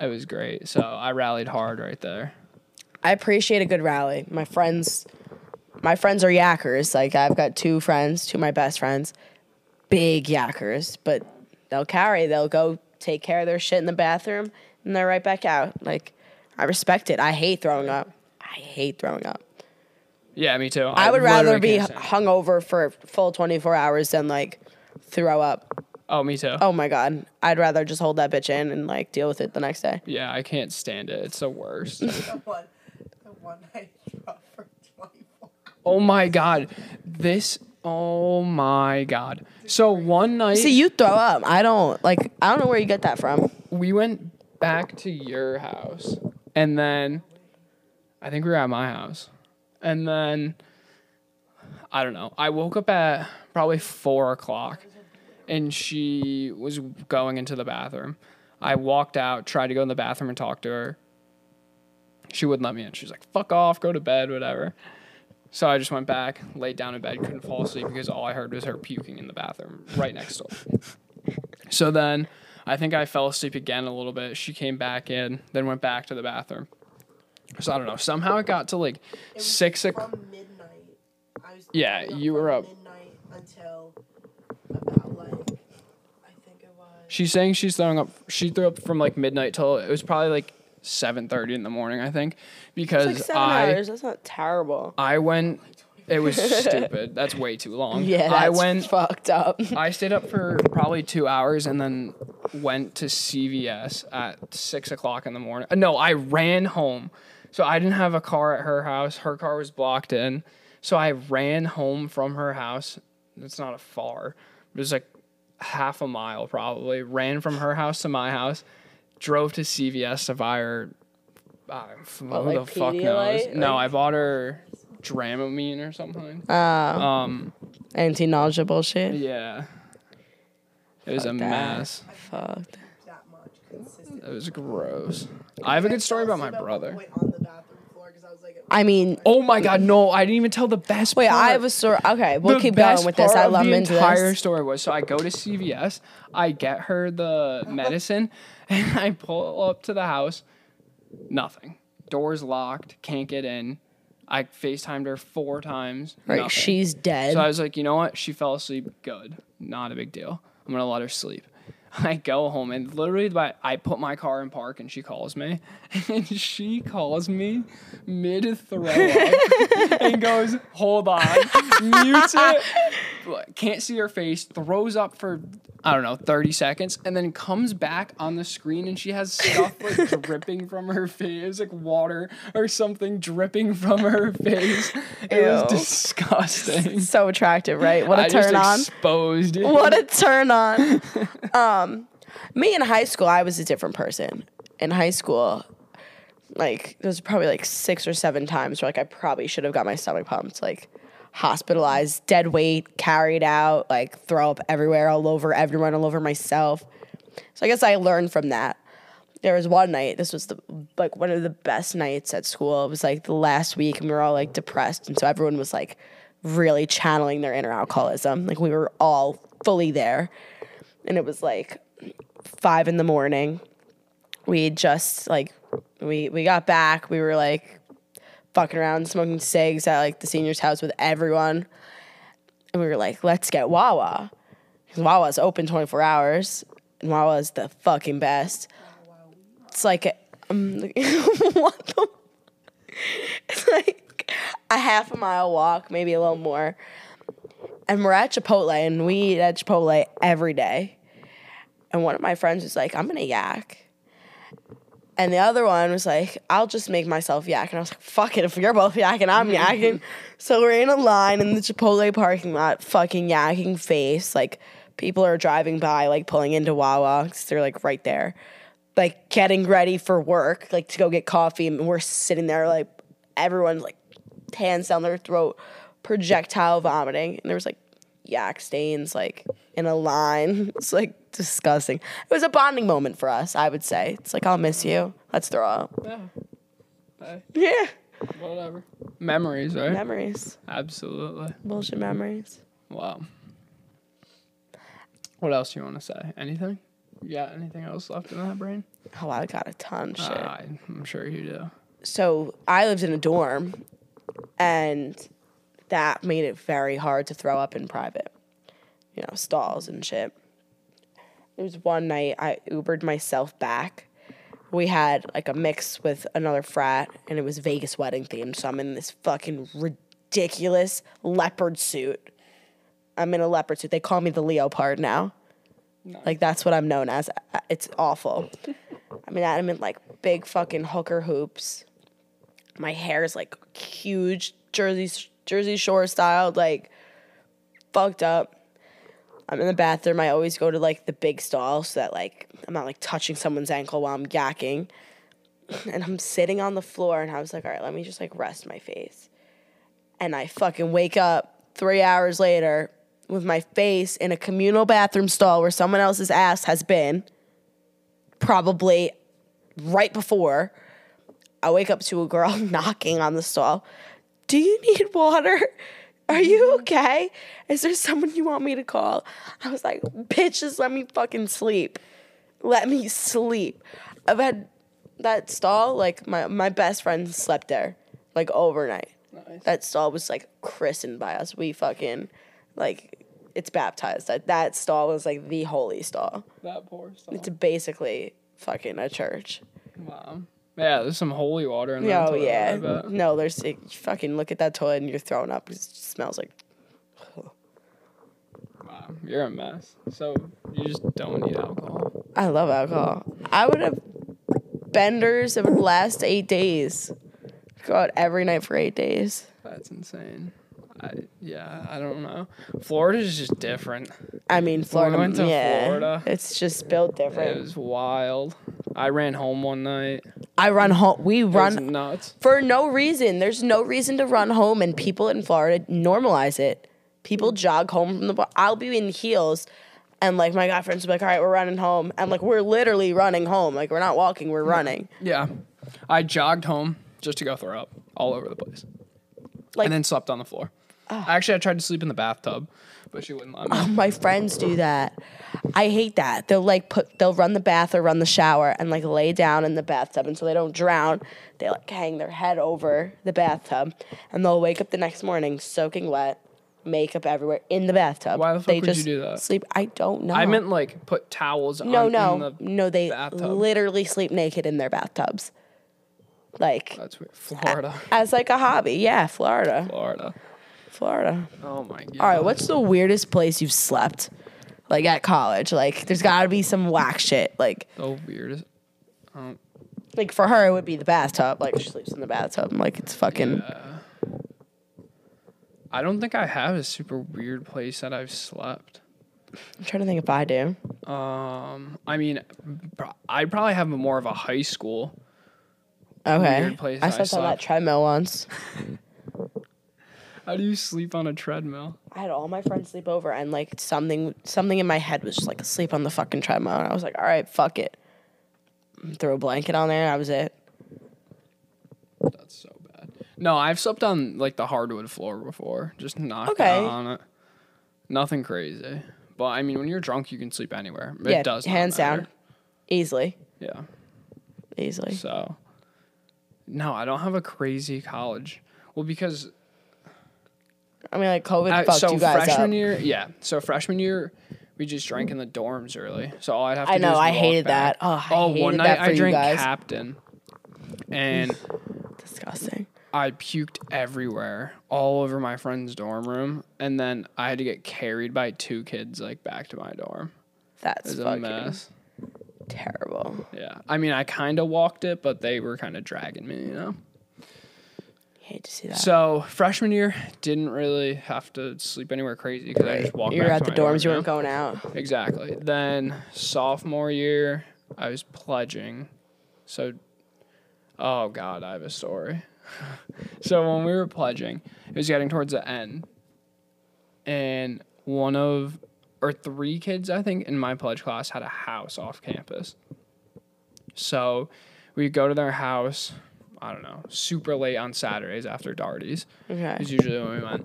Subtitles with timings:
[0.01, 0.69] It was great.
[0.69, 2.35] So I rallied hard right there.
[3.03, 4.25] I appreciate a good rally.
[4.31, 5.07] My friends,
[5.83, 6.95] my friends are yackers.
[6.95, 9.12] Like I've got two friends, two of my best friends,
[9.90, 11.23] big yackers, but
[11.69, 12.27] they'll carry.
[12.27, 14.51] They'll go take care of their shit in the bathroom,
[14.85, 15.85] and they're right back out.
[15.85, 16.12] Like
[16.59, 17.21] I respect it.
[17.21, 18.11] I hate throwing up.
[18.40, 19.43] I hate throwing up.
[20.35, 20.85] Yeah, me too.
[20.87, 22.09] I, would rather be can't stand it.
[22.09, 24.61] hungover for a full twenty four hours than like
[25.03, 25.85] throw up.
[26.09, 26.57] Oh, me too.
[26.61, 29.55] Oh my god, I'd rather just hold that bitch in and like deal with it
[29.55, 30.03] the next day.
[30.07, 31.25] Yeah, I can't stand it.
[31.25, 32.01] It's the worst.
[32.05, 32.64] The one,
[33.25, 33.88] the one I
[34.25, 35.51] dropped for 24.
[35.87, 36.69] oh my god.
[37.05, 39.47] This oh my god.
[39.66, 41.42] So one night See, you throw up.
[41.44, 42.33] I don't like.
[42.40, 43.50] I don't know where you get that from.
[43.70, 46.16] we went back to your house
[46.55, 47.22] and then
[48.22, 49.29] I think we were at my house.
[49.83, 50.55] And then
[51.92, 52.33] I don't know.
[52.38, 54.85] I woke up at probably four o'clock
[55.48, 58.16] and she was going into the bathroom.
[58.62, 60.98] I walked out, tried to go in the bathroom and talk to her.
[62.33, 62.92] She wouldn't let me in.
[62.92, 64.74] She was like, fuck off, go to bed, whatever.
[65.55, 68.33] So I just went back, laid down in bed, couldn't fall asleep because all I
[68.33, 70.49] heard was her puking in the bathroom right next door.
[71.71, 72.27] So then
[72.67, 74.37] I think I fell asleep again a little bit.
[74.37, 76.67] She came back in, then went back to the bathroom.
[77.61, 77.95] So I don't know.
[77.95, 78.97] Somehow it got to like
[79.38, 80.19] six o'clock.
[80.29, 80.97] Midnight.
[81.45, 82.64] I was Yeah, you were up.
[82.64, 83.95] Midnight until
[84.71, 86.88] about like, I think it was.
[87.07, 88.11] She's saying she's throwing up.
[88.27, 90.53] She threw up from like midnight till it was probably like
[90.85, 92.01] seven thirty in the morning.
[92.01, 92.37] I think
[92.75, 93.88] because It's like seven I hours.
[93.88, 94.94] That's not terrible.
[94.99, 95.61] I went.
[96.07, 97.14] It was stupid.
[97.14, 98.05] That's way too long.
[98.05, 98.85] Yeah, I went.
[98.85, 99.61] fucked up.
[99.77, 102.14] I stayed up for probably two hours and then
[102.53, 105.66] went to CVS at six o'clock in the morning.
[105.75, 107.11] No, I ran home.
[107.51, 109.18] So I didn't have a car at her house.
[109.18, 110.42] Her car was blocked in.
[110.81, 112.99] So I ran home from her house.
[113.40, 114.35] It's not a far.
[114.75, 115.09] It was like
[115.59, 117.03] half a mile probably.
[117.03, 118.64] Ran from her house to my house.
[119.20, 120.90] Drove to CVS to buy her.
[121.68, 121.85] Uh,
[122.18, 123.40] who like the fuck knows?
[123.42, 123.55] Pedialyte?
[123.55, 124.62] No, I bought her
[125.03, 126.42] Dramamine or something.
[126.48, 127.53] Uh, Um,
[127.95, 129.14] anti-nausea bullshit.
[129.14, 129.64] yeah.
[131.07, 131.34] It was a that.
[131.34, 132.03] mess.
[132.30, 132.76] Fucked.
[133.07, 134.22] that much consistent.
[134.24, 135.26] It was gross.
[135.62, 136.93] I have a good story about my Asleep at one brother.
[136.95, 138.24] point on the bathroom floor 'cause
[138.70, 140.11] I I mean, Oh my god, no!
[140.11, 141.16] I didn't even tell the best.
[141.16, 141.43] wait, part.
[141.43, 141.99] I have a story.
[142.05, 143.32] Okay, we'll The keep going best with this.
[143.32, 144.39] part I of love the into entire this.
[144.39, 146.01] story was so I go to CVS,
[146.32, 148.30] I get her the medicine,
[148.69, 150.43] and I pull up to the house.
[151.31, 151.79] Nothing.
[152.11, 153.01] Doors locked.
[153.03, 153.79] Can't get in.
[154.27, 156.17] I FaceTimed her four times.
[156.27, 156.49] Right, nothing.
[156.51, 157.35] she's dead.
[157.35, 158.17] So I was like, you know what?
[158.17, 158.89] She fell asleep.
[159.03, 159.37] Good.
[159.61, 160.43] Not a big deal.
[160.67, 161.47] I'm gonna let her sleep.
[161.99, 165.37] I go home and literally by I put my car in park and she calls
[165.37, 165.61] me
[166.09, 167.65] and she calls me
[168.07, 168.97] mid throw up
[170.01, 171.21] and goes, "Hold on,"
[171.83, 172.62] mutes it,
[173.55, 175.41] can't see her face, throws up for
[175.83, 179.35] I don't know thirty seconds, and then comes back on the screen and she has
[179.35, 184.93] stuff like dripping from her face, like water or something dripping from her face.
[185.31, 187.01] It was disgusting.
[187.01, 188.07] So attractive, right?
[188.07, 188.81] What a I turn on.
[188.81, 189.64] exposed it.
[189.64, 191.03] What a turn on.
[191.55, 192.09] um,
[192.55, 194.45] me in high school, I was a different person.
[194.81, 195.64] In high school,
[196.57, 199.72] like there was probably like six or seven times where like I probably should have
[199.72, 200.89] got my stomach pumped, like
[201.35, 206.85] hospitalized, dead weight, carried out, like throw up everywhere, all over everyone, all over myself.
[207.55, 208.78] So I guess I learned from that.
[209.43, 210.16] There was one night.
[210.16, 210.57] This was the
[210.97, 212.85] like one of the best nights at school.
[212.85, 215.59] It was like the last week, and we were all like depressed, and so everyone
[215.59, 215.99] was like
[216.45, 218.47] really channeling their inner alcoholism.
[218.47, 220.30] Like we were all fully there,
[221.05, 221.82] and it was like
[222.45, 223.59] five in the morning.
[224.47, 225.53] We just like
[226.01, 227.11] we we got back.
[227.11, 227.80] We were like
[228.55, 231.66] fucking around, smoking cigs at like the senior's house with everyone,
[232.72, 234.30] and we were like, let's get Wawa,
[234.86, 236.64] because Wawa's open twenty four hours,
[237.00, 238.68] and Wawa's the fucking best.
[239.68, 240.16] It's like
[240.50, 240.80] um,
[241.52, 242.09] what the
[243.48, 244.30] it's like
[244.70, 246.76] a half a mile walk, maybe a little more.
[247.88, 250.96] And we're at Chipotle and we eat at Chipotle every day.
[251.90, 253.84] And one of my friends was like, I'm gonna yak.
[255.17, 257.71] And the other one was like, I'll just make myself yak.
[257.71, 260.01] And I was like, fuck it, if you're both yakking, I'm yakking.
[260.39, 264.35] so we're in a line in the Chipotle parking lot, fucking yakking face.
[264.35, 264.59] Like
[264.97, 268.35] people are driving by, like pulling into Wawa, 'cause they're like right there
[268.97, 272.87] like getting ready for work, like to go get coffee, and we're sitting there like
[273.37, 273.97] everyone's like
[274.57, 275.59] hands down their throat,
[276.05, 277.77] projectile vomiting, and there was like
[278.25, 279.45] yak stains like
[279.77, 280.73] in a line.
[280.77, 281.97] It's like disgusting.
[281.99, 284.16] It was a bonding moment for us, I would say.
[284.20, 285.12] It's like I'll miss you.
[285.32, 285.93] Let's throw up.
[286.05, 286.18] Yeah.
[287.20, 287.87] Hey, Yeah,
[288.41, 288.82] whatever.
[289.18, 289.93] Memories, right?
[289.93, 291.55] memories, Absolutely.
[291.64, 292.61] bullshit memories.
[292.91, 293.20] Wow.
[295.41, 296.32] What else do you want to say?
[296.37, 296.78] Anything?
[297.22, 298.85] You got anything else left in that brain?
[299.22, 300.30] Oh, I got a ton of shit.
[300.30, 300.59] Uh,
[300.89, 301.70] I'm sure you do.
[302.03, 303.74] so I lived in a dorm,
[304.59, 305.16] and
[305.89, 308.30] that made it very hard to throw up in private.
[309.16, 310.32] You know, stalls and shit.
[311.57, 314.09] There was one night I Ubered myself back.
[314.70, 318.57] We had like a mix with another frat, and it was Vegas wedding themed.
[318.57, 322.20] So I'm in this fucking ridiculous leopard suit.
[323.16, 323.92] I'm in a leopard suit.
[323.92, 325.32] They call me the leopard now.
[326.26, 327.30] Like that's what I'm known as.
[327.68, 328.50] It's awful.
[329.26, 331.84] I mean, I'm in like big fucking hooker hoops.
[332.78, 335.09] My hair is like huge, Jersey
[335.46, 336.90] Jersey Shore styled, like
[337.92, 338.64] fucked up.
[339.49, 340.20] I'm in the bathroom.
[340.20, 343.36] I always go to like the big stall so that like I'm not like touching
[343.36, 344.88] someone's ankle while I'm yakking.
[345.90, 348.20] And I'm sitting on the floor and I was like, all right, let me just
[348.20, 349.30] like rest my face.
[350.20, 352.90] And I fucking wake up three hours later
[353.28, 357.24] with my face in a communal bathroom stall where someone else's ass has been,
[358.38, 359.12] probably
[359.80, 360.70] right before.
[361.62, 363.84] I wake up to a girl knocking on the stall.
[364.47, 365.59] Do you need water?
[366.29, 367.31] Are you okay?
[367.68, 369.25] Is there someone you want me to call?
[369.62, 371.99] I was like, bitch, just let me fucking sleep.
[372.62, 373.83] Let me sleep.
[374.27, 374.68] I've had
[375.18, 377.97] that stall, like my, my best friend slept there,
[378.35, 379.11] like overnight.
[379.33, 379.62] Nice.
[379.64, 381.57] That stall was like christened by us.
[381.57, 382.29] We fucking
[382.77, 384.29] like it's baptized.
[384.29, 386.45] That that stall was like the holy stall.
[386.62, 387.35] That poor stuff.
[387.35, 389.61] It's basically fucking a church.
[389.97, 390.43] Wow.
[390.77, 392.27] Yeah, there's some holy water in there.
[392.29, 393.03] Oh yeah.
[393.09, 395.70] No, there's you fucking look at that toilet and you're throwing up.
[395.70, 396.51] It smells like
[398.85, 399.95] Wow, you're a mess.
[400.11, 400.35] So
[400.72, 402.25] you just don't need alcohol.
[402.37, 403.25] I love alcohol.
[403.51, 403.99] I would have
[404.93, 407.12] benders that would last eight days.
[407.87, 409.47] Go out every night for eight days.
[409.62, 410.53] That's insane.
[411.01, 412.47] I yeah, I don't know.
[412.83, 414.11] Florida's just different.
[414.49, 415.18] I mean, we Florida.
[415.18, 417.57] went to yeah, Florida, it's just built different.
[417.57, 418.55] It was wild.
[418.97, 420.25] I ran home one night.
[420.57, 421.22] I run home.
[421.24, 422.34] We run nuts.
[422.40, 423.38] for no reason.
[423.40, 426.88] There's no reason to run home, and people in Florida normalize it.
[427.24, 428.48] People jog home from the bar.
[428.55, 429.66] I'll be in heels,
[430.22, 432.42] and like my guy friends will be like, "All right, we're running home," and like
[432.42, 433.74] we're literally running home.
[433.74, 435.09] Like we're not walking, we're running.
[435.20, 435.48] Yeah,
[436.09, 438.84] I jogged home just to go throw up all over the place,
[439.74, 440.70] Like and then slept on the floor.
[441.11, 442.68] Actually, I tried to sleep in the bathtub,
[443.15, 443.77] but she wouldn't let me.
[443.79, 445.17] Oh, my friends do that.
[445.75, 446.49] I hate that.
[446.49, 449.65] They'll like put they'll run the bath or run the shower and like lay down
[449.65, 451.23] in the bathtub and so they don't drown.
[451.59, 453.95] They like hang their head over the bathtub
[454.33, 456.41] and they'll wake up the next morning soaking wet
[456.85, 458.41] makeup everywhere in the bathtub.
[458.41, 459.41] Why the fuck they would you just do that?
[459.41, 459.65] Sleep.
[459.73, 460.35] I don't know.
[460.35, 462.91] I meant like put towels no, on no, in the no.
[462.91, 463.51] They bathtub.
[463.53, 465.53] literally sleep naked in their bathtubs,
[466.59, 467.33] like That's weird.
[467.33, 467.95] Florida.
[468.11, 468.95] as like a hobby.
[468.95, 470.35] Yeah, Florida, Florida.
[470.95, 471.49] Florida.
[471.62, 472.16] Oh my god.
[472.20, 474.30] All right, what's the weirdest place you've slept?
[474.88, 477.55] Like at college, like there's got to be some whack shit.
[477.59, 478.64] Like, the weirdest?
[480.16, 481.61] like for her, it would be the bathtub.
[481.61, 482.72] Like she sleeps in the bathtub.
[482.72, 483.62] Like it's fucking.
[485.90, 489.01] I don't think I have a super weird place that I've slept.
[489.78, 490.76] I'm trying to think if I do.
[491.11, 492.40] Um, I mean,
[492.97, 495.16] pro- I probably have more of a high school.
[496.26, 498.47] Okay, Weird place I I slept on that treadmill once.
[500.47, 501.97] How do you sleep on a treadmill?
[502.12, 505.36] I had all my friends sleep over, and like something, something in my head was
[505.36, 507.97] just like sleep on the fucking treadmill, and I was like, all right, fuck it.
[509.18, 510.55] Throw a blanket on there, and that was it.
[512.20, 513.11] That's so bad.
[513.36, 515.95] No, I've slept on like the hardwood floor before.
[515.99, 516.84] Just knocked Okay.
[516.84, 517.20] out on it.
[518.09, 519.03] Nothing crazy.
[519.36, 521.16] But I mean, when you're drunk, you can sleep anywhere.
[521.24, 521.64] It yeah, does.
[521.66, 522.28] hands down,
[522.88, 523.82] easily, Yeah.
[524.76, 525.14] easily.
[525.14, 525.57] So,
[526.66, 528.62] no, I don't have a crazy college.
[528.95, 529.51] Well, because
[531.12, 532.74] I mean, like COVID uh, fucked so you guys freshman up.
[532.74, 533.28] year, yeah.
[533.40, 534.32] So freshman year,
[534.76, 536.32] we just drank in the dorms early.
[536.40, 537.98] So all I'd have to I do know, I hated back.
[538.00, 538.07] that.
[538.07, 539.59] Oh, I oh, hated one that night for I you drank guys.
[539.59, 540.16] Captain,
[541.11, 541.57] and
[542.18, 542.86] Disgusting.
[543.12, 547.84] I puked everywhere, all over my friend's dorm room, and then I had to get
[547.84, 550.32] carried by two kids like back to my dorm.
[550.78, 551.90] It That's was a fucking mess.
[552.68, 553.46] terrible.
[553.57, 556.57] Yeah, I mean, I kind of walked it, but they were kind of dragging me,
[556.57, 556.94] you know.
[558.45, 558.99] Hate to see that.
[558.99, 563.34] So freshman year, didn't really have to sleep anywhere crazy because I just walked.
[563.34, 564.05] you were back at to the dorms.
[564.05, 564.95] You weren't going out.
[564.95, 565.57] Exactly.
[565.59, 567.64] Then sophomore year,
[567.97, 569.09] I was pledging.
[569.64, 569.95] So,
[570.99, 572.42] oh God, I have a story.
[573.40, 576.07] so when we were pledging, it was getting towards the end,
[577.24, 578.78] and one of
[579.22, 582.76] or three kids I think in my pledge class had a house off campus.
[583.95, 584.51] So
[584.95, 586.12] we go to their house.
[586.65, 589.77] I don't know, super late on Saturdays after Darties Okay.
[589.81, 590.65] is usually when we went.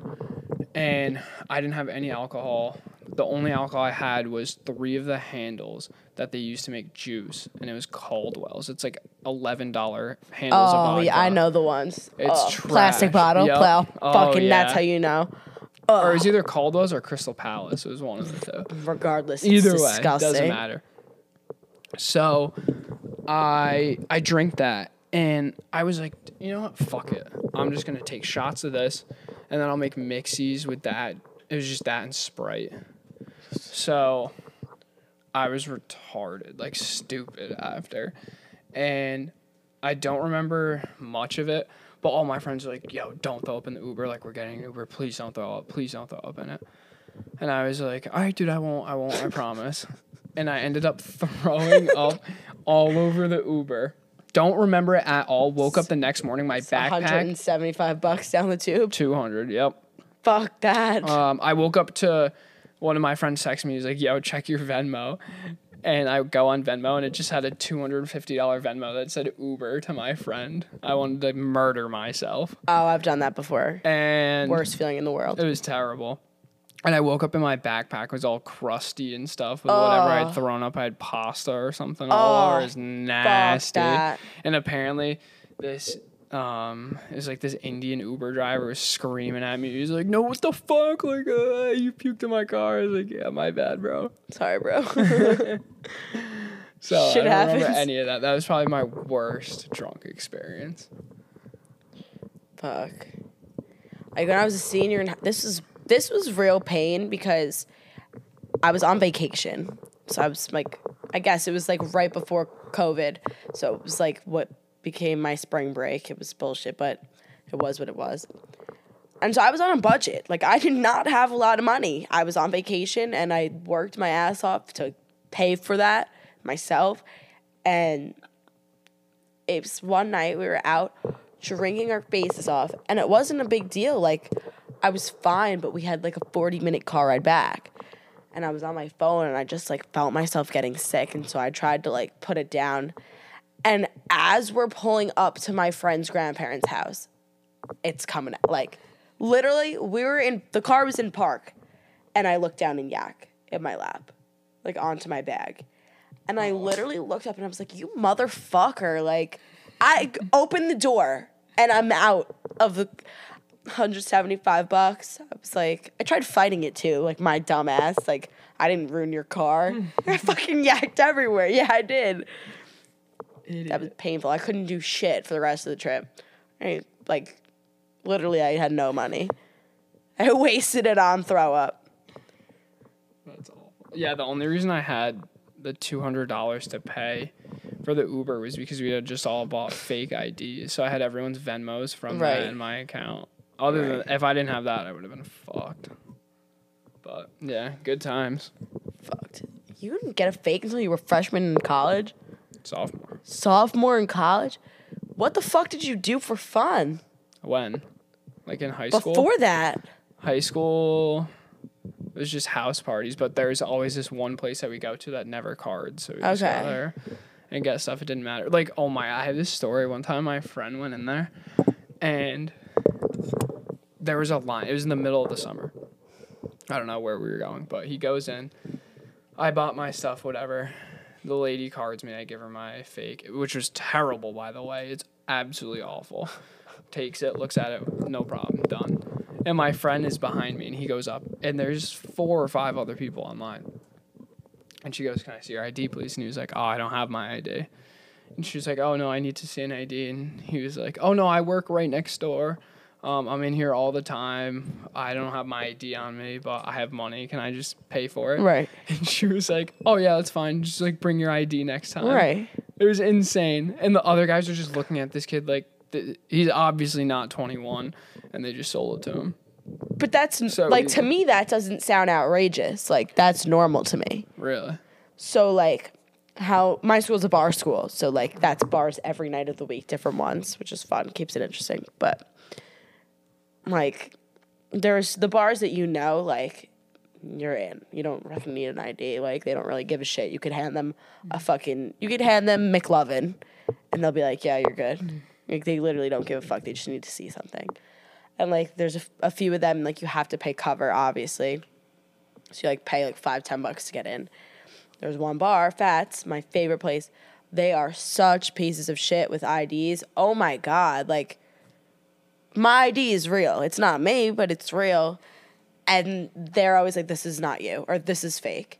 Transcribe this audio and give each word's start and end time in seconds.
And 0.74 1.22
I 1.50 1.60
didn't 1.62 1.74
have 1.74 1.89
any 1.89 2.10
alcohol. 2.10 2.78
The 3.14 3.26
only 3.26 3.52
alcohol 3.52 3.84
I 3.84 3.91
had 3.91 4.28
was 4.28 4.58
three 4.66 4.95
of 4.95 5.04
the 5.06 5.18
handles 5.18 5.89
that 6.16 6.32
they 6.32 6.38
used 6.38 6.64
to 6.66 6.72
make 6.72 6.93
juice, 6.93 7.50
and 7.60 7.70
it 7.70 7.74
was 7.74 7.86
Caldwell's. 7.86 8.70
It's 8.70 8.84
like 8.84 8.97
eleven 9.26 9.72
dollar 9.74 10.18
handles 10.32 10.70
of 10.74 10.76
Oh 10.80 10.84
vodka. 10.95 11.06
yeah, 11.06 11.20
I 11.20 11.30
know 11.30 11.50
the 11.50 11.62
ones. 11.62 12.12
It's 12.18 12.32
oh, 12.34 12.50
plastic 12.68 13.12
bottle. 13.12 13.45
Yep. 13.47 13.58
Plow. 13.58 13.88
Oh, 14.02 14.14
fucking. 14.14 14.47
That's 14.47 14.70
yeah. 14.70 14.76
how 14.76 14.80
you 14.82 15.00
know. 15.00 15.30
Or 15.89 16.12
it 16.12 16.14
was 16.14 16.28
either 16.28 16.43
Caldwell's 16.43 16.93
or 16.93 17.02
Crystal 17.02 17.34
Palace. 17.34 17.86
It 17.86 17.89
was 17.89 18.02
one 18.02 18.20
of 18.20 18.39
the 18.39 18.52
two. 18.52 18.76
Regardless, 18.86 19.43
it's 19.43 19.52
Either 19.52 19.72
way, 19.74 19.89
disgusting. 19.89 20.30
doesn't 20.32 20.47
matter. 20.50 20.84
So, 21.97 22.54
I 23.28 23.97
I 24.10 24.20
drink 24.20 24.58
that, 24.58 24.91
and 25.12 25.53
I 25.74 25.84
was 25.84 25.99
like, 25.99 26.14
you 26.39 26.51
know 26.51 26.62
what? 26.62 26.78
Fuck 26.78 27.12
it. 27.12 27.28
I'm 27.53 27.72
just 27.72 27.86
gonna 27.86 28.01
take 28.01 28.24
shots 28.24 28.64
of 28.64 28.72
this, 28.74 29.05
and 29.49 29.62
then 29.62 29.68
I'll 29.68 29.78
make 29.78 29.95
mixies 29.95 30.66
with 30.66 30.84
that. 30.84 31.16
It 31.49 31.55
was 31.55 31.68
just 31.68 31.84
that 31.86 32.03
and 32.03 32.14
Sprite. 32.14 32.74
So, 33.51 34.32
I 35.34 35.49
was 35.49 35.66
retarded, 35.66 36.60
like 36.60 36.76
stupid 36.76 37.55
after, 37.57 38.14
and 38.74 39.32
I 39.82 39.93
don't 39.93 40.24
remember 40.24 40.84
much 40.99 41.38
of 41.38 41.49
it. 41.49 41.68
But 42.01 42.10
all 42.10 42.24
my 42.24 42.39
friends 42.39 42.66
were 42.66 42.74
like, 42.74 42.93
"Yo, 42.93 43.12
don't 43.12 43.43
throw 43.43 43.57
up 43.57 43.68
in 43.68 43.74
the 43.74 43.82
Uber. 43.82 44.07
Like, 44.07 44.24
we're 44.24 44.32
getting 44.32 44.60
an 44.60 44.64
Uber. 44.64 44.86
Please 44.86 45.18
don't 45.18 45.34
throw 45.34 45.57
up. 45.57 45.68
Please 45.68 45.91
don't 45.91 46.10
throw 46.10 46.20
up 46.20 46.39
in 46.39 46.49
it." 46.49 46.66
And 47.39 47.51
I 47.51 47.66
was 47.66 47.82
like, 47.82 48.07
all 48.12 48.20
right, 48.20 48.36
dude, 48.36 48.49
I 48.49 48.60
won't, 48.60 48.89
I 48.89 48.95
won't, 48.95 49.16
I 49.24 49.30
promise. 49.30 49.86
And 50.36 50.49
I 50.49 50.60
ended 50.60 50.86
up 50.86 51.01
throwing 51.01 51.89
up 51.95 52.24
all 52.66 52.97
over 52.97 53.28
the 53.28 53.43
Uber. 53.43 53.95
Don't 54.34 54.57
remember 54.57 54.95
it 54.95 55.05
at 55.05 55.27
all. 55.27 55.51
Woke 55.51 55.77
up 55.77 55.88
the 55.88 55.95
next 55.95 56.23
morning, 56.23 56.45
my 56.47 56.59
backpack, 56.59 56.91
175 56.91 57.99
bucks 58.01 58.32
down 58.32 58.49
the 58.49 58.57
tube. 58.57 58.91
200, 58.91 59.49
yep. 59.49 59.82
Fuck 60.23 60.59
that. 60.61 61.07
Um, 61.09 61.39
I 61.41 61.53
woke 61.53 61.77
up 61.77 61.93
to 61.95 62.32
one 62.80 62.95
of 62.95 63.01
my 63.01 63.15
friends 63.15 63.41
text 63.43 63.65
me. 63.65 63.73
He's 63.73 63.86
like, 63.86 63.99
yo, 63.99 64.19
check 64.19 64.49
your 64.49 64.59
Venmo. 64.59 65.17
And 65.84 66.09
I 66.09 66.21
go 66.23 66.47
on 66.47 66.63
Venmo 66.63 66.97
and 66.97 67.05
it 67.05 67.13
just 67.13 67.30
had 67.30 67.45
a 67.45 67.51
$250 67.51 68.61
Venmo 68.61 68.93
that 68.95 69.11
said 69.11 69.32
Uber 69.39 69.80
to 69.82 69.93
my 69.93 70.13
friend. 70.13 70.65
I 70.84 70.93
wanted 70.95 71.21
to 71.21 71.34
murder 71.34 71.88
myself. 71.88 72.53
oh, 72.67 72.86
I've 72.86 73.01
done 73.01 73.19
that 73.19 73.34
before. 73.34 73.82
And 73.86 74.51
Worst 74.51 74.75
feeling 74.75 74.97
in 74.97 75.05
the 75.05 75.11
world. 75.11 75.39
It 75.39 75.45
was 75.45 75.61
terrible. 75.61 76.19
And 76.86 76.95
I 76.95 77.01
woke 77.01 77.23
up 77.23 77.34
and 77.36 77.43
my 77.43 77.57
backpack 77.57 78.11
was 78.11 78.23
all 78.23 78.39
crusty 78.39 79.13
and 79.13 79.30
stuff 79.30 79.63
with 79.63 79.71
whatever 79.73 80.07
Oh. 80.07 80.27
I'd 80.27 80.34
thrown 80.34 80.63
up. 80.63 80.77
I 80.77 80.84
had 80.84 80.97
pasta 80.97 81.51
or 81.51 81.71
something 81.73 82.09
all 82.09 82.51
over. 82.51 82.59
It 82.59 82.63
was 82.63 82.77
nasty. 82.77 83.80
And 84.43 84.55
apparently, 84.55 85.19
this 85.57 85.97
um 86.32 86.97
is 87.11 87.27
like 87.27 87.39
this 87.39 87.55
Indian 87.63 87.99
Uber 87.99 88.34
driver 88.34 88.67
was 88.67 88.80
screaming 88.80 89.43
at 89.43 89.59
me. 89.59 89.73
He's 89.73 89.89
like, 89.89 90.05
"No, 90.05 90.21
what 90.21 90.39
the 90.41 90.53
fuck? 90.53 91.03
Like, 91.03 91.27
uh, 91.27 91.71
you 91.71 91.91
puked 91.91 92.23
in 92.23 92.30
my 92.30 92.45
car." 92.45 92.80
I 92.80 92.82
was 92.86 92.91
like, 92.91 93.09
"Yeah, 93.09 93.30
my 93.30 93.49
bad, 93.51 93.82
bro." 93.82 94.11
Sorry, 94.32 94.59
bro. 94.59 94.84
So 96.82 97.11
Shit 97.13 97.27
I 97.27 97.45
don't 97.45 97.55
remember 97.55 97.77
any 97.77 97.97
of 97.97 98.05
that. 98.05 98.21
That 98.21 98.34
was 98.34 98.45
probably 98.45 98.67
my 98.67 98.84
worst 98.84 99.69
drunk 99.71 100.03
experience. 100.05 100.88
Fuck. 102.55 103.07
Like 104.15 104.27
when 104.27 104.38
I 104.38 104.45
was 104.45 104.55
a 104.55 104.59
senior, 104.59 105.01
in, 105.01 105.13
this 105.21 105.43
was 105.43 105.61
this 105.89 106.09
was 106.09 106.31
real 106.33 106.61
pain 106.61 107.09
because 107.09 107.65
I 108.63 108.71
was 108.71 108.83
on 108.83 108.99
vacation. 108.99 109.77
So 110.07 110.21
I 110.21 110.27
was 110.27 110.51
like, 110.53 110.79
I 111.13 111.19
guess 111.19 111.47
it 111.47 111.51
was 111.51 111.67
like 111.67 111.93
right 111.93 112.11
before 112.11 112.47
COVID. 112.71 113.17
So 113.53 113.75
it 113.75 113.83
was 113.83 113.99
like 113.99 114.21
what 114.23 114.49
became 114.81 115.21
my 115.21 115.35
spring 115.35 115.73
break. 115.73 116.09
It 116.09 116.17
was 116.17 116.33
bullshit, 116.33 116.77
but 116.77 117.03
it 117.51 117.57
was 117.57 117.79
what 117.79 117.89
it 117.89 117.95
was. 117.95 118.25
And 119.21 119.35
so 119.35 119.41
I 119.41 119.51
was 119.51 119.59
on 119.59 119.77
a 119.77 119.81
budget. 119.81 120.27
Like 120.29 120.43
I 120.43 120.59
did 120.65 120.73
not 120.73 121.07
have 121.07 121.31
a 121.31 121.35
lot 121.35 121.59
of 121.59 121.65
money. 121.65 122.07
I 122.09 122.23
was 122.23 122.37
on 122.37 122.51
vacation 122.51 123.13
and 123.13 123.33
I 123.33 123.51
worked 123.65 123.97
my 123.97 124.09
ass 124.09 124.43
off 124.43 124.73
to 124.73 124.93
pay 125.31 125.55
for 125.55 125.77
that 125.77 126.09
myself. 126.43 127.03
And 127.65 128.13
it 129.47 129.63
was 129.63 129.83
one 129.83 130.11
night 130.11 130.37
we 130.37 130.45
were 130.45 130.61
out 130.63 130.95
drinking 131.41 131.91
our 131.91 132.01
faces 132.01 132.47
off 132.47 132.71
and 132.87 132.99
it 132.99 133.07
wasn't 133.07 133.39
a 133.39 133.45
big 133.45 133.69
deal 133.69 133.97
like 133.97 134.29
i 134.84 134.89
was 134.89 135.09
fine 135.09 135.59
but 135.59 135.73
we 135.73 135.82
had 135.82 136.03
like 136.03 136.17
a 136.17 136.25
40 136.32 136.59
minute 136.59 136.86
car 136.86 137.07
ride 137.07 137.23
back 137.23 137.71
and 138.34 138.45
i 138.45 138.49
was 138.49 138.63
on 138.63 138.75
my 138.75 138.89
phone 138.99 139.27
and 139.27 139.36
i 139.38 139.43
just 139.43 139.69
like 139.69 139.89
felt 139.91 140.13
myself 140.13 140.51
getting 140.51 140.75
sick 140.75 141.15
and 141.15 141.30
so 141.30 141.39
i 141.39 141.49
tried 141.49 141.84
to 141.84 141.91
like 141.91 142.19
put 142.21 142.38
it 142.38 142.49
down 142.49 142.93
and 143.65 143.88
as 144.09 144.51
we're 144.53 144.67
pulling 144.67 145.11
up 145.17 145.36
to 145.36 145.53
my 145.53 145.71
friend's 145.71 146.09
grandparents 146.09 146.67
house 146.69 147.07
it's 147.84 148.05
coming 148.05 148.34
out 148.34 148.49
like 148.49 148.77
literally 149.19 149.77
we 149.77 150.03
were 150.03 150.19
in 150.19 150.41
the 150.51 150.61
car 150.61 150.86
was 150.86 150.99
in 150.99 151.11
park 151.11 151.53
and 152.15 152.27
i 152.27 152.38
looked 152.38 152.57
down 152.57 152.80
and 152.80 152.89
yak 152.89 153.30
in 153.51 153.61
my 153.61 153.75
lap 153.75 154.11
like 154.63 154.77
onto 154.77 155.09
my 155.09 155.21
bag 155.21 155.65
and 156.30 156.39
I 156.39 156.51
literally 156.51 156.99
looked 156.99 157.25
up 157.25 157.38
and 157.38 157.43
I 157.43 157.47
was 157.47 157.59
like, 157.59 157.75
"You 157.75 157.89
motherfucker!" 157.97 159.03
Like, 159.03 159.39
I 159.82 160.11
opened 160.32 160.69
the 160.69 160.75
door 160.75 161.27
and 161.57 161.71
I'm 161.71 161.91
out 161.91 162.36
of 162.59 162.75
the. 162.75 162.88
175 163.66 164.70
bucks. 164.70 165.20
I 165.22 165.36
was 165.39 165.55
like, 165.55 165.93
I 165.99 166.03
tried 166.03 166.26
fighting 166.26 166.64
it 166.64 166.76
too, 166.76 166.99
like 166.99 167.20
my 167.20 167.39
dumb 167.39 167.70
ass. 167.70 167.95
Like, 168.07 168.30
I 168.60 168.68
didn't 168.70 168.91
ruin 168.91 169.14
your 169.14 169.24
car. 169.24 169.74
I 170.07 170.18
fucking 170.18 170.64
yacked 170.64 170.99
everywhere. 170.99 171.47
Yeah, 171.47 171.68
I 171.70 171.82
did. 171.82 172.26
That 173.49 173.82
was 173.82 173.89
painful. 173.97 174.30
I 174.30 174.38
couldn't 174.38 174.66
do 174.66 174.80
shit 174.80 175.26
for 175.26 175.34
the 175.34 175.41
rest 175.41 175.66
of 175.66 175.72
the 175.72 175.76
trip. 175.76 176.05
I, 176.62 176.82
like, 177.07 177.39
literally, 178.03 178.41
I 178.41 178.57
had 178.57 178.72
no 178.72 178.91
money. 178.93 179.30
I 180.20 180.34
wasted 180.34 180.86
it 180.86 180.97
on 180.97 181.24
throw 181.24 181.53
up. 181.53 181.88
That's 183.26 183.49
awful. 183.49 183.74
Yeah, 183.93 184.16
the 184.16 184.24
only 184.24 184.45
reason 184.47 184.70
I 184.70 184.82
had 184.82 185.24
the 185.62 185.74
two 185.74 185.99
hundred 186.01 186.30
dollars 186.30 186.68
to 186.68 186.80
pay 186.80 187.32
for 187.84 187.93
the 187.93 188.03
Uber 188.05 188.39
was 188.39 188.55
because 188.55 188.82
we 188.82 188.89
had 188.91 189.05
just 189.05 189.26
all 189.26 189.45
bought 189.45 189.74
fake 189.74 190.12
IDs. 190.12 190.72
So 190.74 190.84
I 190.84 190.89
had 190.89 191.01
everyone's 191.01 191.39
Venmos 191.39 191.95
from 191.95 192.20
Right. 192.20 192.39
that 192.41 192.47
in 192.47 192.55
my 192.55 192.78
account. 192.78 193.28
Other 193.60 193.82
Right. 193.82 194.05
than 194.05 194.10
if 194.16 194.24
I 194.24 194.34
didn't 194.34 194.49
have 194.49 194.64
that, 194.66 194.88
I 194.88 194.91
would 194.91 195.03
have 195.03 195.12
been 195.12 195.24
fucked. 195.24 195.89
But 197.01 197.30
yeah, 197.41 197.74
good 197.84 198.01
times. 198.01 198.51
Fucked. 199.01 199.43
You 199.80 199.91
didn't 199.91 200.16
get 200.16 200.28
a 200.28 200.32
fake 200.32 200.64
until 200.64 200.80
you 200.80 200.89
were 200.89 200.97
freshman 200.97 201.43
in 201.53 201.57
college? 201.60 202.14
Sophomore. 202.64 203.20
Sophomore 203.24 203.97
in 203.99 204.07
college? 204.07 204.60
What 205.16 205.34
the 205.34 205.41
fuck 205.41 205.70
did 205.70 205.84
you 205.84 205.95
do 205.95 206.20
for 206.20 206.36
fun? 206.36 206.99
When? 207.41 207.82
Like 208.45 208.62
in 208.62 208.72
high 208.72 208.89
school? 208.89 209.14
Before 209.14 209.38
that? 209.39 209.86
high 210.22 210.39
school 210.41 211.30
it 212.14 212.20
was 212.20 212.30
just 212.30 212.47
house 212.47 212.82
parties, 212.82 213.16
but 213.16 213.36
there's 213.38 213.62
always 213.62 213.95
this 213.95 214.12
one 214.12 214.36
place 214.36 214.60
that 214.60 214.70
we 214.70 214.78
go 214.78 214.97
to 214.97 215.12
that 215.12 215.26
never 215.26 215.55
cards. 215.55 216.03
So 216.03 216.14
we 216.14 216.20
just 216.22 216.43
Okay. 216.43 216.60
go 216.62 216.66
there 216.68 216.93
and 217.51 217.64
get 217.64 217.80
stuff. 217.80 218.01
It 218.01 218.05
didn't 218.05 218.26
matter. 218.26 218.49
Like, 218.49 218.70
oh 218.78 218.89
my, 218.89 219.14
I 219.14 219.24
have 219.24 219.38
this 219.38 219.49
story. 219.49 219.88
One 219.88 220.03
time 220.03 220.26
my 220.26 220.41
friend 220.41 220.82
went 220.82 220.93
in 220.93 221.05
there 221.05 221.32
and 222.01 222.51
there 224.10 224.18
was 224.18 224.32
a 224.32 224.39
line. 224.39 224.66
It 224.68 224.74
was 224.74 224.82
in 224.82 224.89
the 224.89 224.95
middle 224.95 225.24
of 225.24 225.30
the 225.30 225.38
summer. 225.38 225.72
I 226.68 226.80
don't 226.80 226.88
know 226.88 226.99
where 226.99 227.20
we 227.20 227.30
were 227.30 227.38
going, 227.38 227.66
but 227.66 227.86
he 227.86 227.99
goes 227.99 228.28
in. 228.28 228.51
I 229.38 229.51
bought 229.51 229.76
my 229.76 229.91
stuff, 229.91 230.24
whatever. 230.24 230.72
The 231.24 231.36
lady 231.36 231.70
cards 231.70 232.03
me. 232.03 232.16
I 232.16 232.24
give 232.24 232.39
her 232.39 232.49
my 232.49 232.82
fake, 232.82 233.28
which 233.30 233.53
was 233.53 233.70
terrible, 233.70 234.34
by 234.34 234.51
the 234.51 234.64
way. 234.64 234.89
It's 234.89 235.03
absolutely 235.28 235.84
awful. 235.84 236.28
Takes 236.89 237.22
it, 237.22 237.38
looks 237.38 237.55
at 237.55 237.72
it, 237.72 238.10
no 238.10 238.24
problem, 238.24 238.64
done. 238.64 239.26
And 239.45 239.55
my 239.55 239.74
friend 239.74 240.07
is 240.07 240.18
behind 240.18 240.57
me, 240.57 240.66
and 240.66 240.76
he 240.76 240.88
goes 240.88 241.07
up, 241.07 241.22
and 241.43 241.60
there's 241.60 241.93
four 241.93 242.41
or 242.41 242.47
five 242.47 242.80
other 242.80 242.95
people 242.95 243.22
online. 243.22 243.80
And 244.84 244.95
she 244.95 245.03
goes, 245.03 245.22
"Can 245.22 245.34
I 245.34 245.39
see 245.41 245.53
your 245.53 245.64
ID, 245.64 245.89
please?" 245.89 246.18
And 246.18 246.24
he 246.24 246.28
was 246.28 246.38
like, 246.38 246.51
"Oh, 246.55 246.64
I 246.64 246.80
don't 246.80 246.89
have 246.89 247.12
my 247.12 247.36
ID." 247.36 247.68
And 248.36 248.43
she 248.43 248.57
was 248.57 248.66
like, 248.66 248.80
"Oh 248.80 248.95
no, 248.95 249.12
I 249.12 249.20
need 249.20 249.36
to 249.36 249.47
see 249.47 249.62
an 249.62 249.72
ID." 249.72 250.10
And 250.10 250.41
he 250.41 250.64
was 250.64 250.78
like, 250.78 250.97
"Oh 250.99 251.14
no, 251.14 251.28
I 251.28 251.41
work 251.41 251.70
right 251.70 251.89
next 251.89 252.18
door. 252.18 252.57
Um, 253.02 253.30
I'm 253.30 253.43
in 253.43 253.54
here 253.54 253.74
all 253.74 253.91
the 253.93 254.02
time. 254.02 254.88
I 254.93 255.14
don't 255.14 255.32
have 255.32 255.45
my 255.45 255.68
ID 255.68 255.95
on 255.95 256.18
me, 256.18 256.38
but 256.38 256.68
I 256.68 256.74
have 256.74 256.91
money. 256.91 257.28
Can 257.28 257.39
I 257.39 257.52
just 257.54 257.78
pay 257.89 258.08
for 258.08 258.36
it?" 258.36 258.41
Right. 258.41 258.70
And 258.89 259.08
she 259.08 259.28
was 259.28 259.50
like, 259.50 259.74
"Oh 259.86 259.95
yeah, 259.97 260.16
that's 260.18 260.30
fine. 260.30 260.64
Just 260.64 260.82
like 260.82 261.00
bring 261.00 261.20
your 261.20 261.32
ID 261.32 261.64
next 261.64 261.91
time." 261.91 262.06
Right. 262.06 262.50
It 262.78 262.86
was 262.86 263.00
insane. 263.00 263.76
And 263.80 263.95
the 263.95 264.04
other 264.04 264.26
guys 264.26 264.50
are 264.50 264.54
just 264.54 264.76
looking 264.76 265.00
at 265.00 265.12
this 265.12 265.26
kid 265.26 265.47
like 265.47 265.70
th- 265.91 266.18
he's 266.28 266.50
obviously 266.50 267.06
not 267.06 267.30
21, 267.30 267.93
and 268.34 268.43
they 268.45 268.54
just 268.54 268.72
sold 268.72 269.00
it 269.00 269.12
to 269.12 269.18
him. 269.18 269.36
But 269.97 270.12
that's 270.12 270.54
So 270.54 270.68
like 270.68 270.88
to 270.89 271.02
me 271.02 271.26
that 271.26 271.47
doesn't 271.47 271.84
sound 271.84 272.10
outrageous. 272.10 272.89
Like 272.89 273.16
that's 273.16 273.45
normal 273.45 273.84
to 273.86 273.97
me. 273.97 274.26
Really? 274.38 274.78
So 275.16 275.52
like 275.54 275.93
how 276.38 276.80
my 276.82 277.00
school's 277.02 277.24
a 277.24 277.30
bar 277.30 277.52
school, 277.52 277.89
so 277.89 278.10
like 278.10 278.39
that's 278.39 278.64
bars 278.64 279.00
every 279.04 279.30
night 279.30 279.50
of 279.50 279.58
the 279.58 279.66
week, 279.66 279.88
different 279.88 280.18
ones, 280.18 280.58
which 280.58 280.72
is 280.72 280.84
fun, 280.84 281.10
keeps 281.12 281.36
it 281.36 281.41
interesting. 281.41 281.86
But 282.00 282.32
like 283.66 284.16
there's 284.72 285.16
the 285.16 285.28
bars 285.28 285.60
that 285.62 285.72
you 285.72 285.88
know, 285.88 286.22
like 286.22 286.70
you're 287.24 287.55
in. 287.55 287.84
You 287.91 288.03
don't 288.03 288.28
fucking 288.28 288.53
need 288.53 288.68
an 288.68 288.80
ID. 288.80 289.20
Like 289.20 289.45
they 289.45 289.53
don't 289.53 289.66
really 289.66 289.84
give 289.84 290.01
a 290.01 290.05
shit. 290.05 290.32
You 290.32 290.39
could 290.39 290.53
hand 290.53 290.76
them 290.76 290.95
a 291.32 291.38
mm. 291.38 291.41
fucking 291.41 291.93
you 291.99 292.07
could 292.07 292.22
hand 292.22 292.47
them 292.47 292.72
McLovin 292.72 293.36
and 293.91 294.03
they'll 294.03 294.12
be 294.12 294.22
like, 294.22 294.43
Yeah, 294.43 294.57
you're 294.57 294.76
good. 294.76 294.99
Mm. 294.99 295.22
Like 295.47 295.66
they 295.66 295.80
literally 295.80 296.10
don't 296.10 296.26
give 296.26 296.43
a 296.43 296.45
fuck. 296.45 296.64
They 296.64 296.74
just 296.74 296.88
need 296.88 297.03
to 297.03 297.12
see 297.12 297.30
something. 297.30 297.68
And 298.38 298.51
like 298.51 298.78
there's 298.78 298.95
a, 298.95 299.01
a 299.22 299.32
few 299.32 299.53
of 299.53 299.62
them 299.62 299.84
like 299.84 300.01
you 300.01 300.07
have 300.07 300.30
to 300.30 300.38
pay 300.38 300.53
cover, 300.53 300.91
obviously. 300.91 301.62
So 302.51 302.62
you 302.64 302.70
like 302.70 302.86
pay 302.86 303.05
like 303.05 303.18
five, 303.18 303.43
ten 303.43 303.62
bucks 303.62 303.86
to 303.86 303.93
get 303.93 304.07
in. 304.07 304.30
There's 304.99 305.18
one 305.18 305.38
bar, 305.38 305.72
Fats, 305.72 306.26
my 306.26 306.41
favorite 306.41 306.80
place. 306.80 307.10
They 307.51 307.74
are 307.74 307.93
such 307.93 308.53
pieces 308.53 308.89
of 308.89 308.99
shit 308.99 309.30
with 309.30 309.43
IDs. 309.43 310.03
Oh 310.16 310.36
my 310.36 310.57
god, 310.57 311.10
like 311.10 311.39
my 312.56 312.86
ID 312.86 313.14
is 313.14 313.30
real. 313.30 313.62
It's 313.62 313.80
not 313.80 314.02
me, 314.02 314.32
but 314.32 314.52
it's 314.52 314.74
real. 314.74 315.20
And 315.88 316.30
they're 316.36 316.76
always 316.76 316.95
like, 316.95 317.08
"This 317.08 317.26
is 317.26 317.39
not 317.39 317.62
you," 317.62 317.86
or 317.88 317.97
"This 317.97 318.24
is 318.24 318.38
fake," 318.39 318.80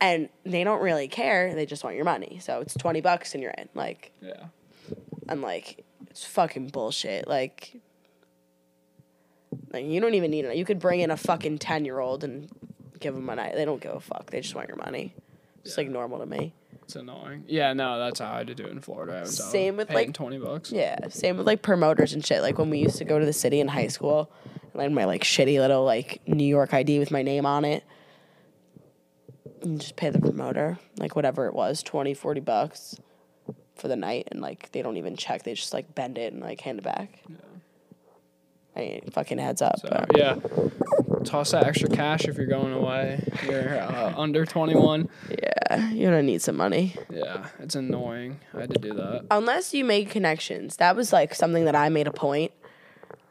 and 0.00 0.28
they 0.44 0.64
don't 0.64 0.82
really 0.82 1.08
care. 1.08 1.54
They 1.54 1.66
just 1.66 1.82
want 1.82 1.96
your 1.96 2.04
money. 2.04 2.38
So 2.42 2.60
it's 2.60 2.74
twenty 2.74 3.00
bucks 3.00 3.34
and 3.34 3.42
you're 3.42 3.52
in. 3.52 3.68
Like, 3.74 4.12
yeah. 4.20 4.46
I'm 5.28 5.40
like, 5.40 5.84
it's 6.10 6.24
fucking 6.24 6.68
bullshit. 6.68 7.26
Like, 7.26 7.80
like 9.72 9.86
you 9.86 10.00
don't 10.00 10.14
even 10.14 10.30
need 10.30 10.44
it. 10.44 10.56
You 10.56 10.64
could 10.66 10.78
bring 10.78 11.00
in 11.00 11.10
a 11.10 11.16
fucking 11.16 11.58
ten 11.58 11.84
year 11.86 12.00
old 12.00 12.22
and 12.22 12.50
give 13.00 13.14
them 13.14 13.24
money. 13.24 13.50
They 13.54 13.64
don't 13.64 13.80
give 13.80 13.94
a 13.94 14.00
fuck. 14.00 14.30
They 14.30 14.40
just 14.40 14.54
want 14.54 14.68
your 14.68 14.76
money. 14.76 15.14
It's 15.64 15.76
like 15.76 15.88
normal 15.88 16.18
to 16.18 16.26
me. 16.26 16.54
It's 16.82 16.96
annoying. 16.96 17.44
Yeah, 17.48 17.72
no, 17.72 17.98
that's 17.98 18.20
how 18.20 18.32
I 18.32 18.38
had 18.38 18.48
to 18.48 18.54
do 18.54 18.64
it 18.64 18.70
in 18.72 18.80
Florida. 18.80 19.16
I 19.16 19.20
was 19.20 19.40
out 19.40 19.50
Same 19.50 19.76
with, 19.78 19.88
paying 19.88 20.08
like- 20.08 20.14
20 20.14 20.38
bucks. 20.38 20.70
Yeah, 20.70 21.08
same 21.08 21.38
with 21.38 21.46
like 21.46 21.62
promoters 21.62 22.12
and 22.12 22.24
shit. 22.24 22.42
Like 22.42 22.58
when 22.58 22.68
we 22.70 22.78
used 22.78 22.96
to 22.98 23.04
go 23.04 23.18
to 23.18 23.24
the 23.24 23.32
city 23.32 23.60
in 23.60 23.68
high 23.68 23.86
school, 23.88 24.30
and 24.72 24.80
I 24.80 24.84
had 24.84 24.92
my 24.92 25.04
like 25.06 25.22
shitty 25.24 25.58
little 25.58 25.84
like 25.84 26.20
New 26.26 26.44
York 26.44 26.74
ID 26.74 26.98
with 26.98 27.10
my 27.10 27.22
name 27.22 27.46
on 27.46 27.64
it. 27.64 27.84
And 29.62 29.80
just 29.80 29.96
pay 29.96 30.10
the 30.10 30.18
promoter, 30.18 30.78
like 30.98 31.16
whatever 31.16 31.46
it 31.46 31.54
was, 31.54 31.82
20, 31.82 32.12
40 32.12 32.40
bucks 32.40 32.96
for 33.76 33.88
the 33.88 33.96
night. 33.96 34.28
And 34.30 34.42
like 34.42 34.70
they 34.72 34.82
don't 34.82 34.98
even 34.98 35.16
check. 35.16 35.42
They 35.44 35.54
just 35.54 35.72
like 35.72 35.94
bend 35.94 36.18
it 36.18 36.34
and 36.34 36.42
like 36.42 36.60
hand 36.60 36.78
it 36.80 36.84
back. 36.84 37.22
I 38.76 38.80
mean, 38.80 39.10
fucking 39.10 39.38
heads 39.38 39.62
up. 39.62 39.78
So, 39.80 39.88
but 39.88 40.16
yeah. 40.18 40.36
Toss 41.24 41.50
that 41.52 41.64
extra 41.66 41.88
cash 41.88 42.26
if 42.26 42.36
you're 42.36 42.46
going 42.46 42.72
away. 42.72 43.22
You're 43.46 43.78
uh, 43.80 44.14
under 44.18 44.44
21. 44.44 45.08
yeah, 45.30 45.90
you're 45.90 46.10
gonna 46.10 46.22
need 46.22 46.42
some 46.42 46.56
money. 46.56 46.94
Yeah, 47.10 47.48
it's 47.58 47.74
annoying. 47.74 48.40
I 48.54 48.60
had 48.62 48.70
to 48.70 48.78
do 48.80 48.94
that. 48.94 49.24
unless 49.30 49.74
you 49.74 49.84
make 49.84 50.10
connections. 50.10 50.76
That 50.76 50.96
was 50.96 51.12
like 51.12 51.34
something 51.34 51.64
that 51.64 51.74
I 51.76 51.88
made 51.88 52.06
a 52.06 52.12
point. 52.12 52.52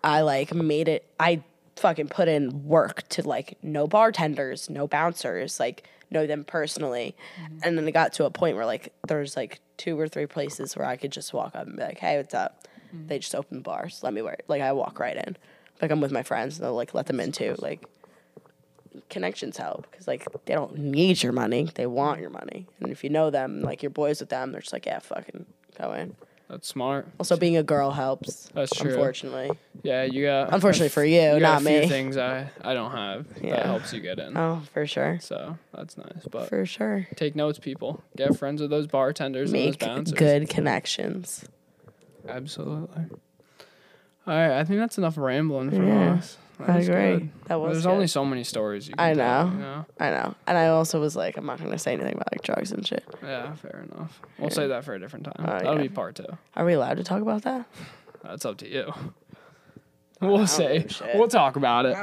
I 0.03 0.21
like 0.21 0.53
made 0.53 0.87
it. 0.87 1.05
I 1.19 1.43
fucking 1.75 2.07
put 2.09 2.27
in 2.27 2.65
work 2.67 3.07
to 3.09 3.27
like 3.27 3.57
know 3.63 3.87
bartenders, 3.87 4.69
know 4.69 4.87
bouncers, 4.87 5.59
like 5.59 5.87
know 6.11 6.27
them 6.27 6.43
personally. 6.43 7.15
And 7.63 7.77
then 7.77 7.87
it 7.87 7.91
got 7.91 8.13
to 8.13 8.25
a 8.25 8.29
point 8.31 8.55
where 8.57 8.65
like 8.65 8.93
there's 9.07 9.35
like 9.37 9.59
two 9.77 9.99
or 9.99 10.07
three 10.07 10.25
places 10.27 10.75
where 10.75 10.85
I 10.85 10.97
could 10.97 11.11
just 11.11 11.33
walk 11.33 11.55
up 11.55 11.65
and 11.67 11.77
be 11.77 11.83
like, 11.83 11.99
"Hey, 11.99 12.17
what's 12.17 12.33
up?" 12.33 12.67
They 13.07 13.17
just 13.17 13.33
open 13.33 13.61
bars. 13.61 14.01
Let 14.03 14.13
me 14.13 14.21
wear 14.21 14.33
it. 14.33 14.45
Like 14.47 14.61
I 14.61 14.71
walk 14.73 14.99
right 14.99 15.17
in. 15.17 15.35
Like 15.83 15.91
I'm 15.91 15.99
with 16.01 16.11
my 16.13 16.23
friends, 16.23 16.57
and 16.57 16.65
they'll 16.65 16.73
like 16.73 16.93
let 16.93 17.07
them 17.07 17.19
in 17.19 17.33
too. 17.33 17.55
Like 17.59 17.85
connections 19.09 19.57
help 19.57 19.85
because 19.91 20.07
like 20.07 20.25
they 20.45 20.53
don't 20.53 20.77
need 20.77 21.21
your 21.21 21.33
money; 21.33 21.69
they 21.75 21.85
want 21.85 22.21
your 22.21 22.29
money. 22.29 22.67
And 22.79 22.89
if 22.89 23.03
you 23.03 23.09
know 23.09 23.29
them, 23.29 23.61
like 23.61 23.83
you're 23.83 23.89
boys 23.89 24.21
with 24.21 24.29
them, 24.29 24.51
they're 24.53 24.61
just 24.61 24.71
like, 24.71 24.85
"Yeah, 24.85 24.99
fucking 24.99 25.45
go 25.77 25.91
in." 25.93 26.15
That's 26.49 26.67
smart. 26.67 27.07
Also, 27.19 27.35
being 27.35 27.57
a 27.57 27.63
girl 27.63 27.91
helps. 27.91 28.47
That's 28.53 28.71
true. 28.73 28.91
Unfortunately. 28.91 29.57
Yeah, 29.81 30.03
you 30.03 30.25
got. 30.25 30.53
Unfortunately 30.53 30.87
f- 30.87 30.93
for 30.93 31.03
you, 31.03 31.39
got 31.39 31.41
not 31.41 31.63
me. 31.63 31.87
things 31.87 32.15
I, 32.15 32.49
I 32.61 32.73
don't 32.73 32.91
have 32.91 33.41
that 33.41 33.65
helps 33.65 33.91
you 33.91 33.99
get 33.99 34.19
in. 34.19 34.37
Oh, 34.37 34.61
for 34.73 34.87
sure. 34.87 35.17
So 35.21 35.57
that's 35.73 35.97
nice. 35.97 36.25
But 36.31 36.47
For 36.47 36.65
sure. 36.65 37.07
take 37.15 37.35
notes, 37.35 37.59
people. 37.59 38.01
Get 38.15 38.37
friends 38.37 38.61
with 38.61 38.69
those 38.69 38.87
bartenders 38.87 39.51
and 39.51 39.59
Make 39.61 39.79
those 39.79 39.87
bouncers. 39.89 40.13
good 40.13 40.47
connections. 40.49 41.43
Absolutely. 42.27 43.05
All 44.25 44.33
right, 44.33 44.59
I 44.59 44.63
think 44.63 44.79
that's 44.79 44.97
enough 44.97 45.17
rambling 45.17 45.69
for 45.71 45.83
Yeah, 45.83 46.13
us. 46.13 46.37
That 46.59 46.69
I 46.69 46.77
was 46.77 46.87
agree. 46.87 47.01
good. 47.17 47.29
That 47.47 47.59
was 47.59 47.73
There's 47.73 47.85
good. 47.85 47.91
only 47.91 48.07
so 48.07 48.23
many 48.23 48.43
stories 48.43 48.87
you 48.87 48.93
can 48.95 49.03
I 49.03 49.13
tell, 49.15 49.47
know. 49.47 49.53
you 49.53 49.59
know? 49.59 49.85
I 49.99 50.09
know. 50.11 50.35
And 50.47 50.57
I 50.57 50.67
also 50.67 50.99
was 51.01 51.15
like, 51.15 51.35
I'm 51.35 51.45
not 51.45 51.57
going 51.59 51.71
to 51.71 51.77
say 51.79 51.93
anything 51.93 52.13
about 52.13 52.31
like 52.31 52.41
drugs 52.43 52.71
and 52.71 52.85
shit. 52.87 53.03
Yeah, 53.23 53.53
fair 53.55 53.85
enough. 53.91 54.21
We'll 54.37 54.49
say 54.51 54.67
that 54.67 54.85
for 54.85 54.93
a 54.93 54.99
different 54.99 55.25
time. 55.25 55.35
Oh, 55.39 55.45
That'll 55.45 55.75
yeah. 55.77 55.81
be 55.81 55.89
part 55.89 56.15
two. 56.15 56.25
Are 56.55 56.63
we 56.63 56.73
allowed 56.73 56.97
to 56.97 57.03
talk 57.03 57.21
about 57.21 57.41
that? 57.41 57.65
That's 58.23 58.45
up 58.45 58.57
to 58.59 58.69
you. 58.69 58.93
We'll 60.21 60.47
say. 60.47 60.85
We'll 61.15 61.27
talk 61.27 61.57
about 61.57 61.85
it. 61.85 61.97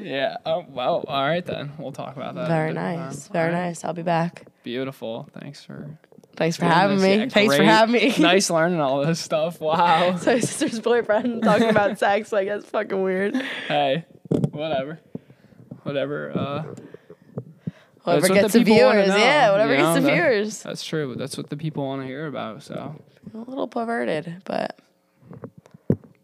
Yeah. 0.00 0.36
Oh, 0.46 0.64
well, 0.68 1.04
all 1.08 1.26
right 1.26 1.44
then. 1.44 1.72
We'll 1.76 1.90
talk 1.90 2.14
about 2.16 2.36
that. 2.36 2.46
Very 2.46 2.72
nice. 2.72 3.24
time. 3.24 3.32
Very 3.32 3.52
right. 3.52 3.66
nice. 3.66 3.82
I'll 3.84 3.92
be 3.94 4.02
back. 4.02 4.46
Beautiful. 4.62 5.28
Thanks 5.40 5.64
for 5.64 5.98
Thanks 6.38 6.56
for 6.56 6.66
having 6.66 7.02
me. 7.02 7.16
Yeah, 7.16 7.28
Thanks 7.28 7.56
for 7.56 7.64
having 7.64 7.94
me. 7.94 8.14
nice 8.20 8.48
learning 8.50 8.78
all 8.78 9.04
this 9.04 9.18
stuff. 9.18 9.60
Wow. 9.60 10.16
so 10.20 10.34
my 10.34 10.38
sister's 10.38 10.78
boyfriend 10.78 11.42
talking 11.42 11.68
about 11.68 11.98
sex, 11.98 12.30
like 12.30 12.46
that's 12.46 12.64
fucking 12.66 13.02
weird. 13.02 13.34
Hey, 13.66 14.04
whatever. 14.28 15.00
Whatever. 15.82 16.30
Uh, 16.38 16.62
whatever 18.04 18.28
gets 18.28 18.52
the, 18.52 18.60
the 18.60 18.64
viewers. 18.66 19.08
Yeah, 19.08 19.50
whatever 19.50 19.72
you 19.72 19.78
know, 19.78 19.94
gets 19.94 20.00
the 20.00 20.06
that, 20.06 20.14
viewers. 20.14 20.62
That's 20.62 20.84
true. 20.84 21.16
That's 21.16 21.36
what 21.36 21.50
the 21.50 21.56
people 21.56 21.84
want 21.84 22.02
to 22.02 22.06
hear 22.06 22.28
about. 22.28 22.62
So 22.62 22.94
a 23.34 23.38
little 23.38 23.66
perverted, 23.66 24.42
but 24.44 24.78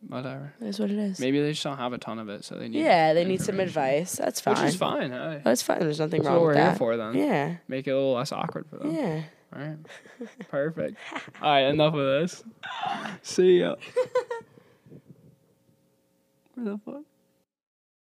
whatever. 0.06 0.54
It 0.60 0.68
is 0.68 0.78
what 0.78 0.92
it 0.92 0.98
is. 0.98 1.18
Maybe 1.18 1.40
they 1.40 1.50
just 1.50 1.64
don't 1.64 1.78
have 1.78 1.92
a 1.92 1.98
ton 1.98 2.20
of 2.20 2.28
it, 2.28 2.44
so 2.44 2.54
they 2.54 2.68
need. 2.68 2.84
Yeah, 2.84 3.14
they 3.14 3.24
need 3.24 3.40
some 3.40 3.58
advice. 3.58 4.14
That's 4.14 4.40
fine. 4.40 4.54
Which 4.54 4.64
is 4.64 4.76
fine. 4.76 5.10
Hey. 5.10 5.40
That's 5.42 5.62
fine. 5.62 5.80
There's 5.80 5.98
nothing 5.98 6.22
That's 6.22 6.28
wrong 6.28 6.36
what 6.36 6.46
with 6.46 6.56
we're 6.56 6.62
that. 6.62 6.70
Here 6.70 6.78
for 6.78 6.96
them. 6.96 7.16
Yeah. 7.16 7.56
Make 7.66 7.88
it 7.88 7.90
a 7.90 7.96
little 7.96 8.14
less 8.14 8.30
awkward 8.30 8.66
for 8.68 8.76
them. 8.76 8.94
Yeah. 8.94 9.22
All 9.54 9.60
right. 9.60 9.76
Perfect. 10.48 10.96
All 11.40 11.50
right, 11.52 11.60
enough 11.66 11.94
of 11.94 12.00
this. 12.00 12.42
See 13.22 13.60
ya. 13.60 13.76
Where 16.54 16.66
the 16.66 16.78
fuck? 16.84 17.02